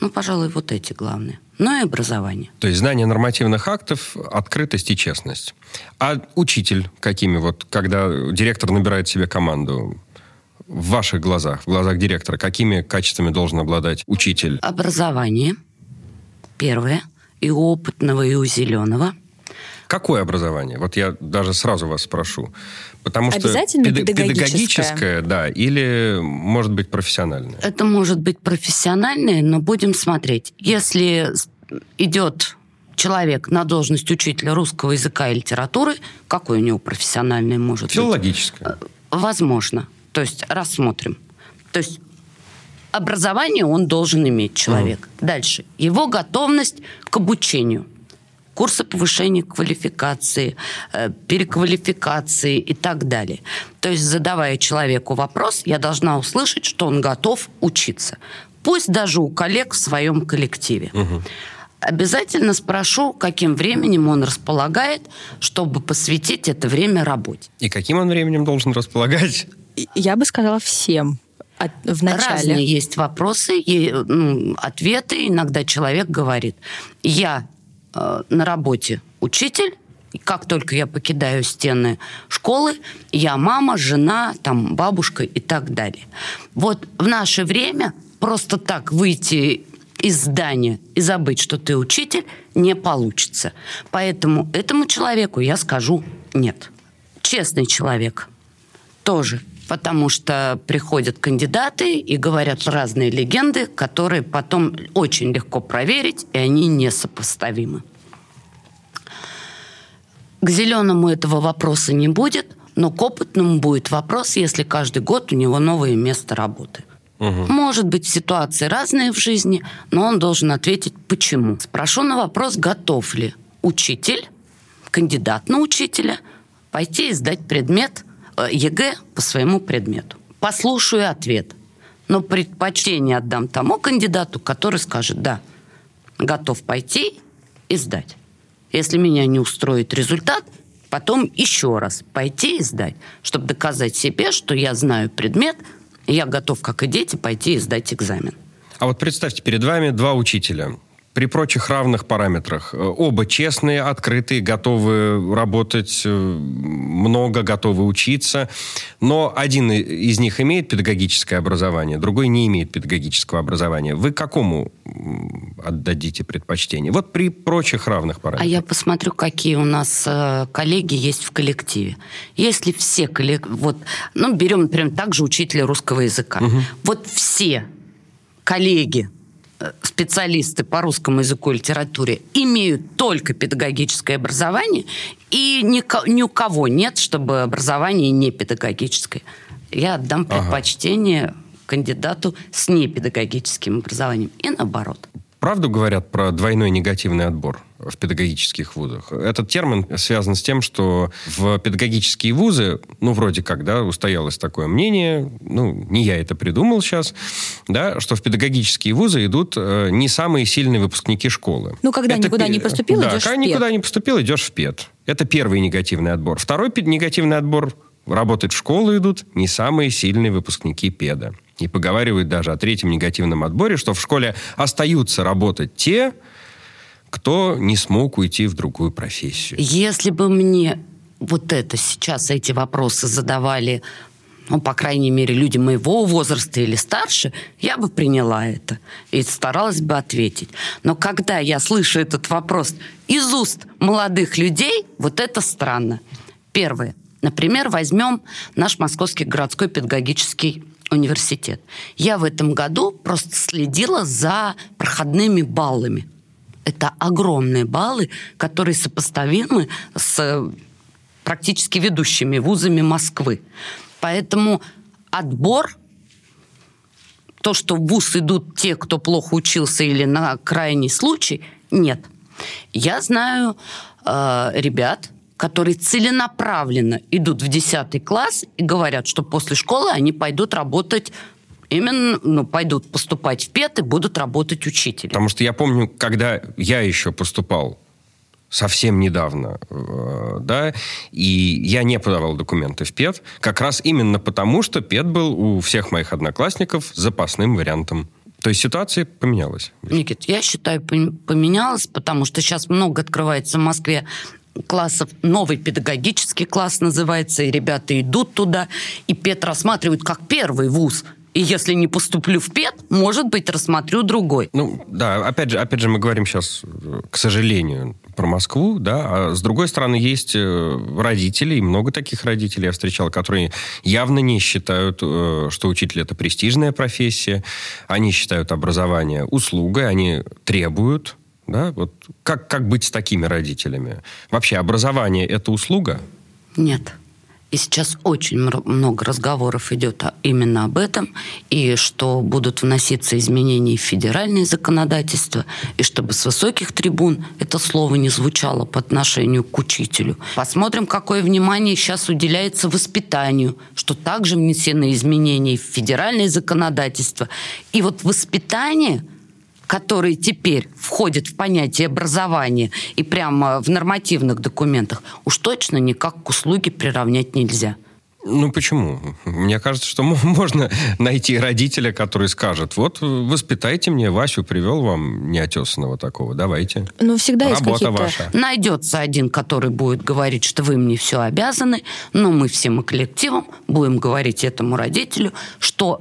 Ну, 0.00 0.10
пожалуй, 0.10 0.48
вот 0.48 0.70
эти 0.72 0.92
главные. 0.92 1.40
Ну 1.58 1.76
и 1.76 1.82
образование. 1.82 2.50
То 2.60 2.68
есть 2.68 2.78
знание 2.78 3.04
нормативных 3.04 3.66
актов, 3.66 4.16
открытость 4.16 4.90
и 4.92 4.96
честность. 4.96 5.54
А 5.98 6.20
учитель 6.36 6.88
какими 7.00 7.36
вот, 7.36 7.66
когда 7.68 8.08
директор 8.30 8.70
набирает 8.70 9.08
себе 9.08 9.26
команду, 9.26 10.00
в 10.68 10.90
ваших 10.90 11.20
глазах, 11.20 11.62
в 11.62 11.66
глазах 11.66 11.98
директора, 11.98 12.36
какими 12.36 12.82
качествами 12.82 13.30
должен 13.30 13.58
обладать 13.58 14.04
учитель? 14.06 14.58
Образование. 14.62 15.54
Первое. 16.58 17.02
И 17.40 17.50
у 17.50 17.58
опытного, 17.60 18.22
и 18.22 18.34
у 18.34 18.44
зеленого. 18.44 19.14
Какое 19.86 20.20
образование? 20.20 20.78
Вот 20.78 20.96
я 20.96 21.16
даже 21.20 21.54
сразу 21.54 21.86
вас 21.86 22.02
спрошу. 22.02 22.52
Потому 23.02 23.30
что 23.30 23.40
Обязательно 23.40 23.86
педа- 23.86 24.04
педагогическое? 24.04 24.34
педагогическое, 24.34 25.22
да, 25.22 25.48
или 25.48 26.18
может 26.20 26.72
быть 26.72 26.90
профессиональное? 26.90 27.58
Это 27.62 27.84
может 27.86 28.20
быть 28.20 28.38
профессиональное, 28.38 29.40
но 29.40 29.60
будем 29.60 29.94
смотреть. 29.94 30.52
Если 30.58 31.32
идет 31.96 32.56
человек 32.96 33.48
на 33.48 33.64
должность 33.64 34.10
учителя 34.10 34.52
русского 34.52 34.92
языка 34.92 35.30
и 35.30 35.36
литературы, 35.36 35.94
какой 36.26 36.58
у 36.58 36.60
него 36.60 36.78
профессиональный 36.78 37.56
может 37.56 37.84
быть? 37.84 37.92
Филологическое. 37.92 38.76
Возможно. 39.10 39.86
То 40.18 40.22
есть 40.22 40.44
рассмотрим. 40.48 41.16
То 41.70 41.78
есть 41.78 42.00
образование 42.90 43.64
он 43.64 43.86
должен 43.86 44.28
иметь, 44.28 44.54
человек. 44.54 45.08
Дальше. 45.20 45.64
Его 45.78 46.08
готовность 46.08 46.78
к 47.04 47.16
обучению. 47.18 47.86
Курсы 48.54 48.82
повышения 48.82 49.44
квалификации, 49.44 50.56
э, 50.92 51.10
переквалификации 51.28 52.58
и 52.58 52.74
так 52.74 53.06
далее. 53.06 53.42
То 53.78 53.90
есть, 53.90 54.02
задавая 54.02 54.56
человеку 54.56 55.14
вопрос, 55.14 55.62
я 55.66 55.78
должна 55.78 56.18
услышать, 56.18 56.64
что 56.64 56.88
он 56.88 57.00
готов 57.00 57.48
учиться. 57.60 58.18
Пусть 58.64 58.88
даже 58.88 59.20
у 59.20 59.28
коллег 59.28 59.72
в 59.72 59.76
своем 59.76 60.26
коллективе. 60.26 60.90
Обязательно 61.78 62.54
спрошу, 62.54 63.12
каким 63.12 63.54
временем 63.54 64.08
он 64.08 64.24
располагает, 64.24 65.02
чтобы 65.38 65.80
посвятить 65.80 66.48
это 66.48 66.66
время 66.66 67.04
работе. 67.04 67.50
И 67.60 67.68
каким 67.68 67.98
он 67.98 68.08
временем 68.08 68.44
должен 68.44 68.72
располагать? 68.72 69.46
Я 69.94 70.16
бы 70.16 70.24
сказала 70.24 70.58
всем 70.58 71.18
от- 71.58 71.72
в 71.84 72.02
начале. 72.02 72.24
Разные 72.28 72.64
есть 72.66 72.96
вопросы, 72.96 73.58
и, 73.58 73.92
ну, 73.92 74.54
ответы. 74.58 75.26
Иногда 75.28 75.64
человек 75.64 76.08
говорит, 76.08 76.56
я 77.02 77.46
э, 77.94 78.22
на 78.28 78.44
работе 78.44 79.00
учитель, 79.20 79.74
и 80.12 80.18
как 80.18 80.46
только 80.46 80.74
я 80.76 80.86
покидаю 80.86 81.42
стены 81.42 81.98
школы, 82.28 82.78
я 83.12 83.36
мама, 83.36 83.76
жена, 83.76 84.34
там, 84.42 84.76
бабушка 84.76 85.24
и 85.24 85.40
так 85.40 85.74
далее. 85.74 86.04
Вот 86.54 86.86
в 86.98 87.06
наше 87.08 87.44
время 87.44 87.92
просто 88.20 88.56
так 88.58 88.92
выйти 88.92 89.64
из 89.98 90.22
здания 90.24 90.78
и 90.94 91.00
забыть, 91.00 91.40
что 91.40 91.58
ты 91.58 91.76
учитель, 91.76 92.24
не 92.54 92.74
получится. 92.76 93.52
Поэтому 93.90 94.48
этому 94.52 94.86
человеку 94.86 95.40
я 95.40 95.56
скажу 95.56 96.04
нет. 96.34 96.70
Честный 97.22 97.66
человек 97.66 98.28
тоже. 99.02 99.40
Потому 99.68 100.08
что 100.08 100.58
приходят 100.66 101.18
кандидаты 101.18 101.98
и 101.98 102.16
говорят 102.16 102.66
разные 102.66 103.10
легенды, 103.10 103.66
которые 103.66 104.22
потом 104.22 104.74
очень 104.94 105.32
легко 105.32 105.60
проверить, 105.60 106.26
и 106.32 106.38
они 106.38 106.68
несопоставимы. 106.68 107.82
К 110.40 110.48
зеленому 110.48 111.08
этого 111.08 111.40
вопроса 111.40 111.92
не 111.92 112.08
будет, 112.08 112.56
но 112.76 112.90
к 112.90 113.02
опытному 113.02 113.58
будет 113.58 113.90
вопрос, 113.90 114.36
если 114.36 114.62
каждый 114.62 115.02
год 115.02 115.32
у 115.32 115.36
него 115.36 115.58
новое 115.58 115.96
место 115.96 116.34
работы. 116.34 116.84
Угу. 117.18 117.52
Может 117.52 117.86
быть, 117.86 118.06
ситуации 118.06 118.66
разные 118.66 119.12
в 119.12 119.18
жизни, 119.18 119.62
но 119.90 120.06
он 120.06 120.18
должен 120.18 120.52
ответить, 120.52 120.94
почему. 121.08 121.58
Спрошу 121.60 122.04
на 122.04 122.16
вопрос, 122.16 122.56
готов 122.56 123.14
ли 123.14 123.34
учитель, 123.62 124.28
кандидат 124.90 125.48
на 125.48 125.58
учителя, 125.58 126.20
пойти 126.70 127.10
и 127.10 127.12
сдать 127.12 127.40
предмет 127.40 128.04
ЕГЭ 128.50 128.94
по 129.14 129.20
своему 129.20 129.60
предмету. 129.60 130.16
Послушаю 130.40 131.10
ответ, 131.10 131.54
но 132.06 132.20
предпочтение 132.20 133.16
отдам 133.16 133.48
тому 133.48 133.78
кандидату, 133.78 134.38
который 134.38 134.78
скажет, 134.78 135.20
да, 135.20 135.40
готов 136.18 136.62
пойти 136.62 137.20
и 137.68 137.76
сдать. 137.76 138.16
Если 138.72 138.98
меня 138.98 139.26
не 139.26 139.40
устроит 139.40 139.94
результат, 139.94 140.44
потом 140.90 141.30
еще 141.34 141.78
раз 141.78 142.04
пойти 142.12 142.58
и 142.58 142.62
сдать, 142.62 142.94
чтобы 143.22 143.46
доказать 143.46 143.96
себе, 143.96 144.30
что 144.32 144.54
я 144.54 144.74
знаю 144.74 145.10
предмет– 145.10 145.56
я 146.08 146.24
готов, 146.24 146.62
как 146.62 146.82
и 146.82 146.86
дети, 146.86 147.16
пойти 147.16 147.54
и 147.54 147.58
сдать 147.58 147.92
экзамен. 147.92 148.32
А 148.78 148.86
вот 148.86 148.98
представьте, 148.98 149.42
перед 149.42 149.62
вами 149.62 149.90
два 149.90 150.14
учителя 150.14 150.76
при 151.18 151.26
прочих 151.26 151.68
равных 151.68 152.06
параметрах. 152.06 152.74
Э, 152.74 152.76
оба 152.76 153.26
честные, 153.26 153.82
открытые, 153.82 154.40
готовы 154.40 155.34
работать 155.34 156.02
э, 156.04 156.08
много, 156.08 157.42
готовы 157.42 157.84
учиться. 157.84 158.48
Но 159.00 159.32
один 159.34 159.72
из 159.72 160.20
них 160.20 160.40
имеет 160.40 160.68
педагогическое 160.68 161.40
образование, 161.40 161.98
другой 161.98 162.28
не 162.28 162.46
имеет 162.46 162.70
педагогического 162.70 163.40
образования. 163.40 163.96
Вы 163.96 164.12
какому 164.12 164.70
отдадите 165.64 166.22
предпочтение? 166.22 166.92
Вот 166.92 167.12
при 167.12 167.30
прочих 167.30 167.88
равных 167.88 168.20
параметрах. 168.20 168.46
А 168.46 168.48
я 168.48 168.62
посмотрю, 168.62 169.10
какие 169.10 169.56
у 169.56 169.64
нас 169.64 170.04
э, 170.06 170.46
коллеги 170.52 170.94
есть 170.94 171.24
в 171.24 171.32
коллективе. 171.32 171.96
Если 172.36 172.70
все 172.70 173.08
коллеги... 173.08 173.42
Вот, 173.48 173.76
ну, 174.14 174.36
берем, 174.36 174.62
например, 174.62 174.92
также 174.92 175.24
учителя 175.24 175.66
русского 175.66 176.02
языка. 176.02 176.38
Угу. 176.38 176.62
Вот 176.84 177.08
все 177.08 177.66
коллеги 178.44 179.10
специалисты 179.82 180.64
по 180.64 180.80
русскому 180.80 181.20
языку 181.20 181.50
и 181.50 181.54
литературе 181.54 182.20
имеют 182.34 182.96
только 182.96 183.34
педагогическое 183.34 184.16
образование, 184.16 184.84
и 185.30 185.60
ни, 185.62 186.22
у 186.22 186.28
кого 186.28 186.68
нет, 186.68 186.98
чтобы 186.98 187.42
образование 187.42 188.10
не 188.10 188.30
педагогическое. 188.30 189.22
Я 189.70 189.96
отдам 189.96 190.24
предпочтение 190.24 191.24
ага. 191.24 191.36
кандидату 191.66 192.34
с 192.50 192.68
непедагогическим 192.68 193.78
образованием. 193.78 194.30
И 194.38 194.50
наоборот. 194.50 195.08
Правду 195.40 195.68
говорят 195.68 196.10
про 196.10 196.32
двойной 196.32 196.70
негативный 196.70 197.26
отбор 197.26 197.60
в 197.78 197.96
педагогических 197.96 198.76
вузах. 198.76 199.12
Этот 199.12 199.48
термин 199.48 199.86
связан 199.96 200.34
с 200.34 200.42
тем, 200.42 200.62
что 200.62 201.12
в 201.26 201.58
педагогические 201.58 202.32
вузы, 202.32 202.80
ну, 203.00 203.12
вроде 203.12 203.42
как, 203.42 203.64
да, 203.64 203.82
устоялось 203.82 204.36
такое 204.36 204.66
мнение, 204.66 205.30
ну, 205.40 205.72
не 205.72 206.02
я 206.02 206.16
это 206.20 206.34
придумал 206.34 206.82
сейчас, 206.82 207.14
да, 207.68 208.00
что 208.00 208.16
в 208.16 208.22
педагогические 208.22 208.94
вузы 208.94 209.24
идут 209.24 209.54
э, 209.56 209.90
не 209.90 210.08
самые 210.08 210.44
сильные 210.44 210.80
выпускники 210.80 211.28
школы. 211.28 211.78
Ну, 211.82 211.92
когда 211.92 212.14
это 212.14 212.26
никуда 212.26 212.48
не 212.48 212.58
поступил, 212.58 213.00
да, 213.00 213.10
идешь 213.10 213.22
когда 213.22 213.36
в 213.36 213.40
ПЕД. 213.40 213.50
никуда 213.50 213.70
не 213.70 213.78
поступил, 213.78 214.20
идешь 214.20 214.42
в 214.42 214.52
ПЕД. 214.52 214.88
Это 215.06 215.24
первый 215.24 215.60
негативный 215.60 216.12
отбор. 216.12 216.38
Второй 216.38 216.72
негативный 216.76 217.36
отбор 217.36 217.72
работать 218.06 218.52
в 218.52 218.56
школу 218.56 218.96
идут 218.96 219.24
не 219.34 219.46
самые 219.46 219.90
сильные 219.90 220.32
выпускники 220.32 220.90
ПЕДа. 220.90 221.34
И 221.58 221.68
поговаривают 221.68 222.28
даже 222.28 222.52
о 222.52 222.56
третьем 222.56 222.90
негативном 222.90 223.44
отборе, 223.44 223.76
что 223.76 223.94
в 223.94 224.00
школе 224.00 224.34
остаются 224.56 225.24
работать 225.24 225.74
те, 225.74 226.12
кто 227.10 227.56
не 227.58 227.76
смог 227.76 228.18
уйти 228.18 228.46
в 228.46 228.54
другую 228.54 228.90
профессию. 228.90 229.58
Если 229.60 230.10
бы 230.10 230.28
мне 230.28 230.78
вот 231.20 231.52
это 231.52 231.76
сейчас, 231.76 232.30
эти 232.30 232.52
вопросы 232.52 233.06
задавали, 233.06 233.82
ну, 234.48 234.60
по 234.60 234.74
крайней 234.74 235.10
мере, 235.10 235.34
люди 235.34 235.58
моего 235.58 236.04
возраста 236.04 236.60
или 236.60 236.76
старше, 236.76 237.32
я 237.60 237.76
бы 237.76 237.88
приняла 237.88 238.46
это 238.46 238.78
и 239.10 239.22
старалась 239.22 239.80
бы 239.80 239.96
ответить. 239.96 240.50
Но 240.82 240.94
когда 240.94 241.38
я 241.38 241.58
слышу 241.58 242.00
этот 242.00 242.30
вопрос 242.30 242.74
из 243.06 243.32
уст 243.32 243.66
молодых 243.78 244.38
людей, 244.38 244.86
вот 244.98 245.20
это 245.20 245.40
странно. 245.40 246.00
Первое. 246.52 246.94
Например, 247.20 247.68
возьмем 247.68 248.22
наш 248.54 248.78
Московский 248.78 249.24
городской 249.24 249.68
педагогический 249.68 250.64
университет. 250.90 251.60
Я 251.96 252.16
в 252.16 252.24
этом 252.24 252.54
году 252.54 252.92
просто 252.92 253.34
следила 253.34 254.04
за 254.04 254.54
проходными 254.78 255.42
баллами. 255.42 256.08
Это 256.68 256.92
огромные 256.98 257.64
баллы, 257.64 258.10
которые 258.36 258.74
сопоставимы 258.74 259.68
с 259.96 260.52
практически 261.24 261.78
ведущими 261.78 262.36
вузами 262.38 262.82
Москвы. 262.82 263.40
Поэтому 264.00 264.60
отбор 265.10 265.78
то, 267.40 267.54
что 267.54 267.76
в 267.76 267.86
ВУЗ 267.86 268.16
идут 268.16 268.54
те, 268.54 268.76
кто 268.76 268.98
плохо 268.98 269.32
учился 269.32 269.82
или 269.82 270.04
на 270.04 270.36
крайний 270.36 270.90
случай, 270.90 271.42
нет. 271.70 272.04
Я 272.74 273.00
знаю 273.00 273.56
э, 274.04 274.50
ребят, 274.54 275.08
которые 275.38 275.74
целенаправленно 275.74 277.00
идут 277.10 277.40
в 277.40 277.48
10 277.48 278.04
класс 278.04 278.44
и 278.58 278.62
говорят, 278.62 279.06
что 279.06 279.22
после 279.22 279.56
школы 279.56 279.90
они 279.90 280.12
пойдут 280.12 280.52
работать 280.52 281.12
именно 281.70 282.18
ну, 282.22 282.46
пойдут 282.46 282.90
поступать 282.90 283.46
в 283.46 283.50
ПЕТ 283.50 283.80
и 283.80 283.82
будут 283.82 284.18
работать 284.18 284.66
учителем. 284.66 285.10
Потому 285.10 285.28
что 285.28 285.44
я 285.44 285.52
помню, 285.52 285.88
когда 285.88 286.40
я 286.56 286.80
еще 286.80 287.12
поступал 287.12 287.78
совсем 288.50 288.98
недавно, 289.00 289.58
э, 289.68 290.38
да, 290.40 290.72
и 291.12 291.60
я 291.64 291.82
не 291.82 291.98
подавал 291.98 292.34
документы 292.34 292.84
в 292.84 292.92
ПЕТ, 292.92 293.22
как 293.40 293.60
раз 293.60 293.80
именно 293.84 294.18
потому, 294.18 294.62
что 294.62 294.80
ПЕТ 294.80 295.06
был 295.06 295.38
у 295.38 295.60
всех 295.60 295.92
моих 295.92 296.12
одноклассников 296.12 296.90
запасным 296.94 297.56
вариантом. 297.56 298.08
То 298.40 298.50
есть 298.50 298.60
ситуация 298.60 299.04
поменялась? 299.04 299.72
Никит, 299.82 300.24
я 300.24 300.42
считаю, 300.42 300.80
поменялась, 300.80 301.86
потому 301.86 302.24
что 302.24 302.40
сейчас 302.40 302.68
много 302.68 303.02
открывается 303.02 303.58
в 303.58 303.62
Москве 303.62 304.06
классов, 304.66 305.10
новый 305.22 305.56
педагогический 305.56 306.44
класс 306.44 306.80
называется, 306.80 307.42
и 307.42 307.50
ребята 307.50 308.00
идут 308.00 308.34
туда, 308.34 308.68
и 309.06 309.14
ПЕТ 309.14 309.44
рассматривают 309.44 310.02
как 310.02 310.26
первый 310.26 310.68
вуз. 310.68 311.04
И 311.38 311.40
если 311.40 311.72
не 311.72 311.86
поступлю 311.86 312.40
в 312.40 312.50
ПЕТ, 312.50 312.74
может 312.90 313.28
быть, 313.28 313.48
рассмотрю 313.48 314.02
другой. 314.02 314.50
Ну, 314.52 314.84
да, 314.88 315.24
опять 315.24 315.50
же, 315.50 315.60
опять 315.60 315.78
же 315.78 315.88
мы 315.88 316.00
говорим 316.00 316.26
сейчас, 316.26 316.62
к 317.10 317.16
сожалению, 317.16 317.94
про 318.16 318.26
Москву, 318.26 318.80
да, 318.80 319.28
а 319.28 319.34
с 319.36 319.40
другой 319.40 319.68
стороны, 319.68 319.94
есть 319.94 320.34
э, 320.34 320.78
родители, 320.98 321.54
и 321.54 321.60
много 321.60 321.92
таких 321.92 322.24
родителей 322.24 322.64
я 322.64 322.72
встречал, 322.72 323.08
которые 323.08 323.52
явно 323.84 324.18
не 324.18 324.40
считают, 324.40 324.98
э, 325.00 325.46
что 325.50 325.68
учитель 325.68 326.00
это 326.00 326.16
престижная 326.16 326.72
профессия, 326.72 327.44
они 327.86 328.10
считают 328.10 328.50
образование 328.50 329.24
услугой, 329.24 329.88
они 329.88 330.24
требуют 330.42 331.14
да? 331.46 331.70
Вот 331.70 331.94
как, 332.24 332.48
как 332.48 332.68
быть 332.68 332.82
с 332.82 332.90
такими 332.90 333.26
родителями? 333.26 334.02
Вообще, 334.32 334.56
образование– 334.56 335.24
это 335.28 335.52
услуга? 335.52 336.00
Нет. 336.56 336.92
И 337.50 337.56
сейчас 337.56 337.96
очень 338.04 338.38
много 338.38 339.04
разговоров 339.06 339.72
идет 339.72 340.04
именно 340.22 340.64
об 340.64 340.76
этом, 340.76 341.14
и 341.48 341.76
что 341.76 342.20
будут 342.20 342.60
вноситься 342.60 343.16
изменения 343.16 343.78
в 343.78 343.80
федеральное 343.80 344.44
законодательство, 344.44 345.46
и 345.78 345.82
чтобы 345.82 346.12
с 346.12 346.26
высоких 346.26 346.72
трибун 346.72 347.24
это 347.38 347.58
слово 347.58 347.94
не 347.94 348.10
звучало 348.10 348.66
по 348.66 348.80
отношению 348.80 349.44
к 349.44 349.56
учителю. 349.58 350.18
Посмотрим, 350.36 350.86
какое 350.86 351.22
внимание 351.22 351.74
сейчас 351.74 352.10
уделяется 352.10 352.68
воспитанию, 352.68 353.56
что 353.74 353.94
также 353.94 354.36
внесены 354.36 354.92
изменения 354.92 355.56
в 355.56 355.62
федеральное 355.62 356.28
законодательство. 356.28 357.30
И 357.72 357.80
вот 357.80 358.04
воспитание– 358.04 359.04
которые 359.68 360.16
теперь 360.16 360.68
входят 360.74 361.28
в 361.28 361.36
понятие 361.36 361.86
образования 361.86 362.72
и 362.96 363.04
прямо 363.04 363.62
в 363.62 363.68
нормативных 363.68 364.40
документах, 364.40 365.02
уж 365.24 365.38
точно 365.38 365.76
никак 365.76 366.24
к 366.24 366.28
услуге 366.30 366.72
приравнять 366.72 367.36
нельзя. 367.36 367.76
Ну 368.24 368.50
почему? 368.50 368.98
Мне 369.24 369.60
кажется, 369.60 369.86
что 369.88 370.02
можно 370.24 370.70
найти 370.98 371.38
родителя, 371.38 371.92
который 371.92 372.28
скажет, 372.28 372.76
вот 372.76 372.98
воспитайте 373.00 373.90
мне, 373.90 374.10
Васю 374.10 374.42
привел 374.42 374.82
вам 374.82 375.30
неотесанного 375.30 375.98
такого, 375.98 376.34
давайте. 376.34 376.88
Ну 376.98 377.18
всегда 377.18 377.50
Работа 377.50 377.84
есть 377.86 377.98
ваша. 377.98 378.30
Найдется 378.32 378.98
один, 378.98 379.28
который 379.28 379.70
будет 379.70 380.02
говорить, 380.02 380.44
что 380.44 380.62
вы 380.62 380.78
мне 380.78 380.96
все 380.96 381.20
обязаны, 381.20 381.84
но 382.14 382.32
мы 382.32 382.48
всем 382.48 382.80
и 382.80 382.82
коллективом 382.82 383.46
будем 383.66 383.98
говорить 383.98 384.44
этому 384.44 384.76
родителю, 384.76 385.32
что 385.58 386.00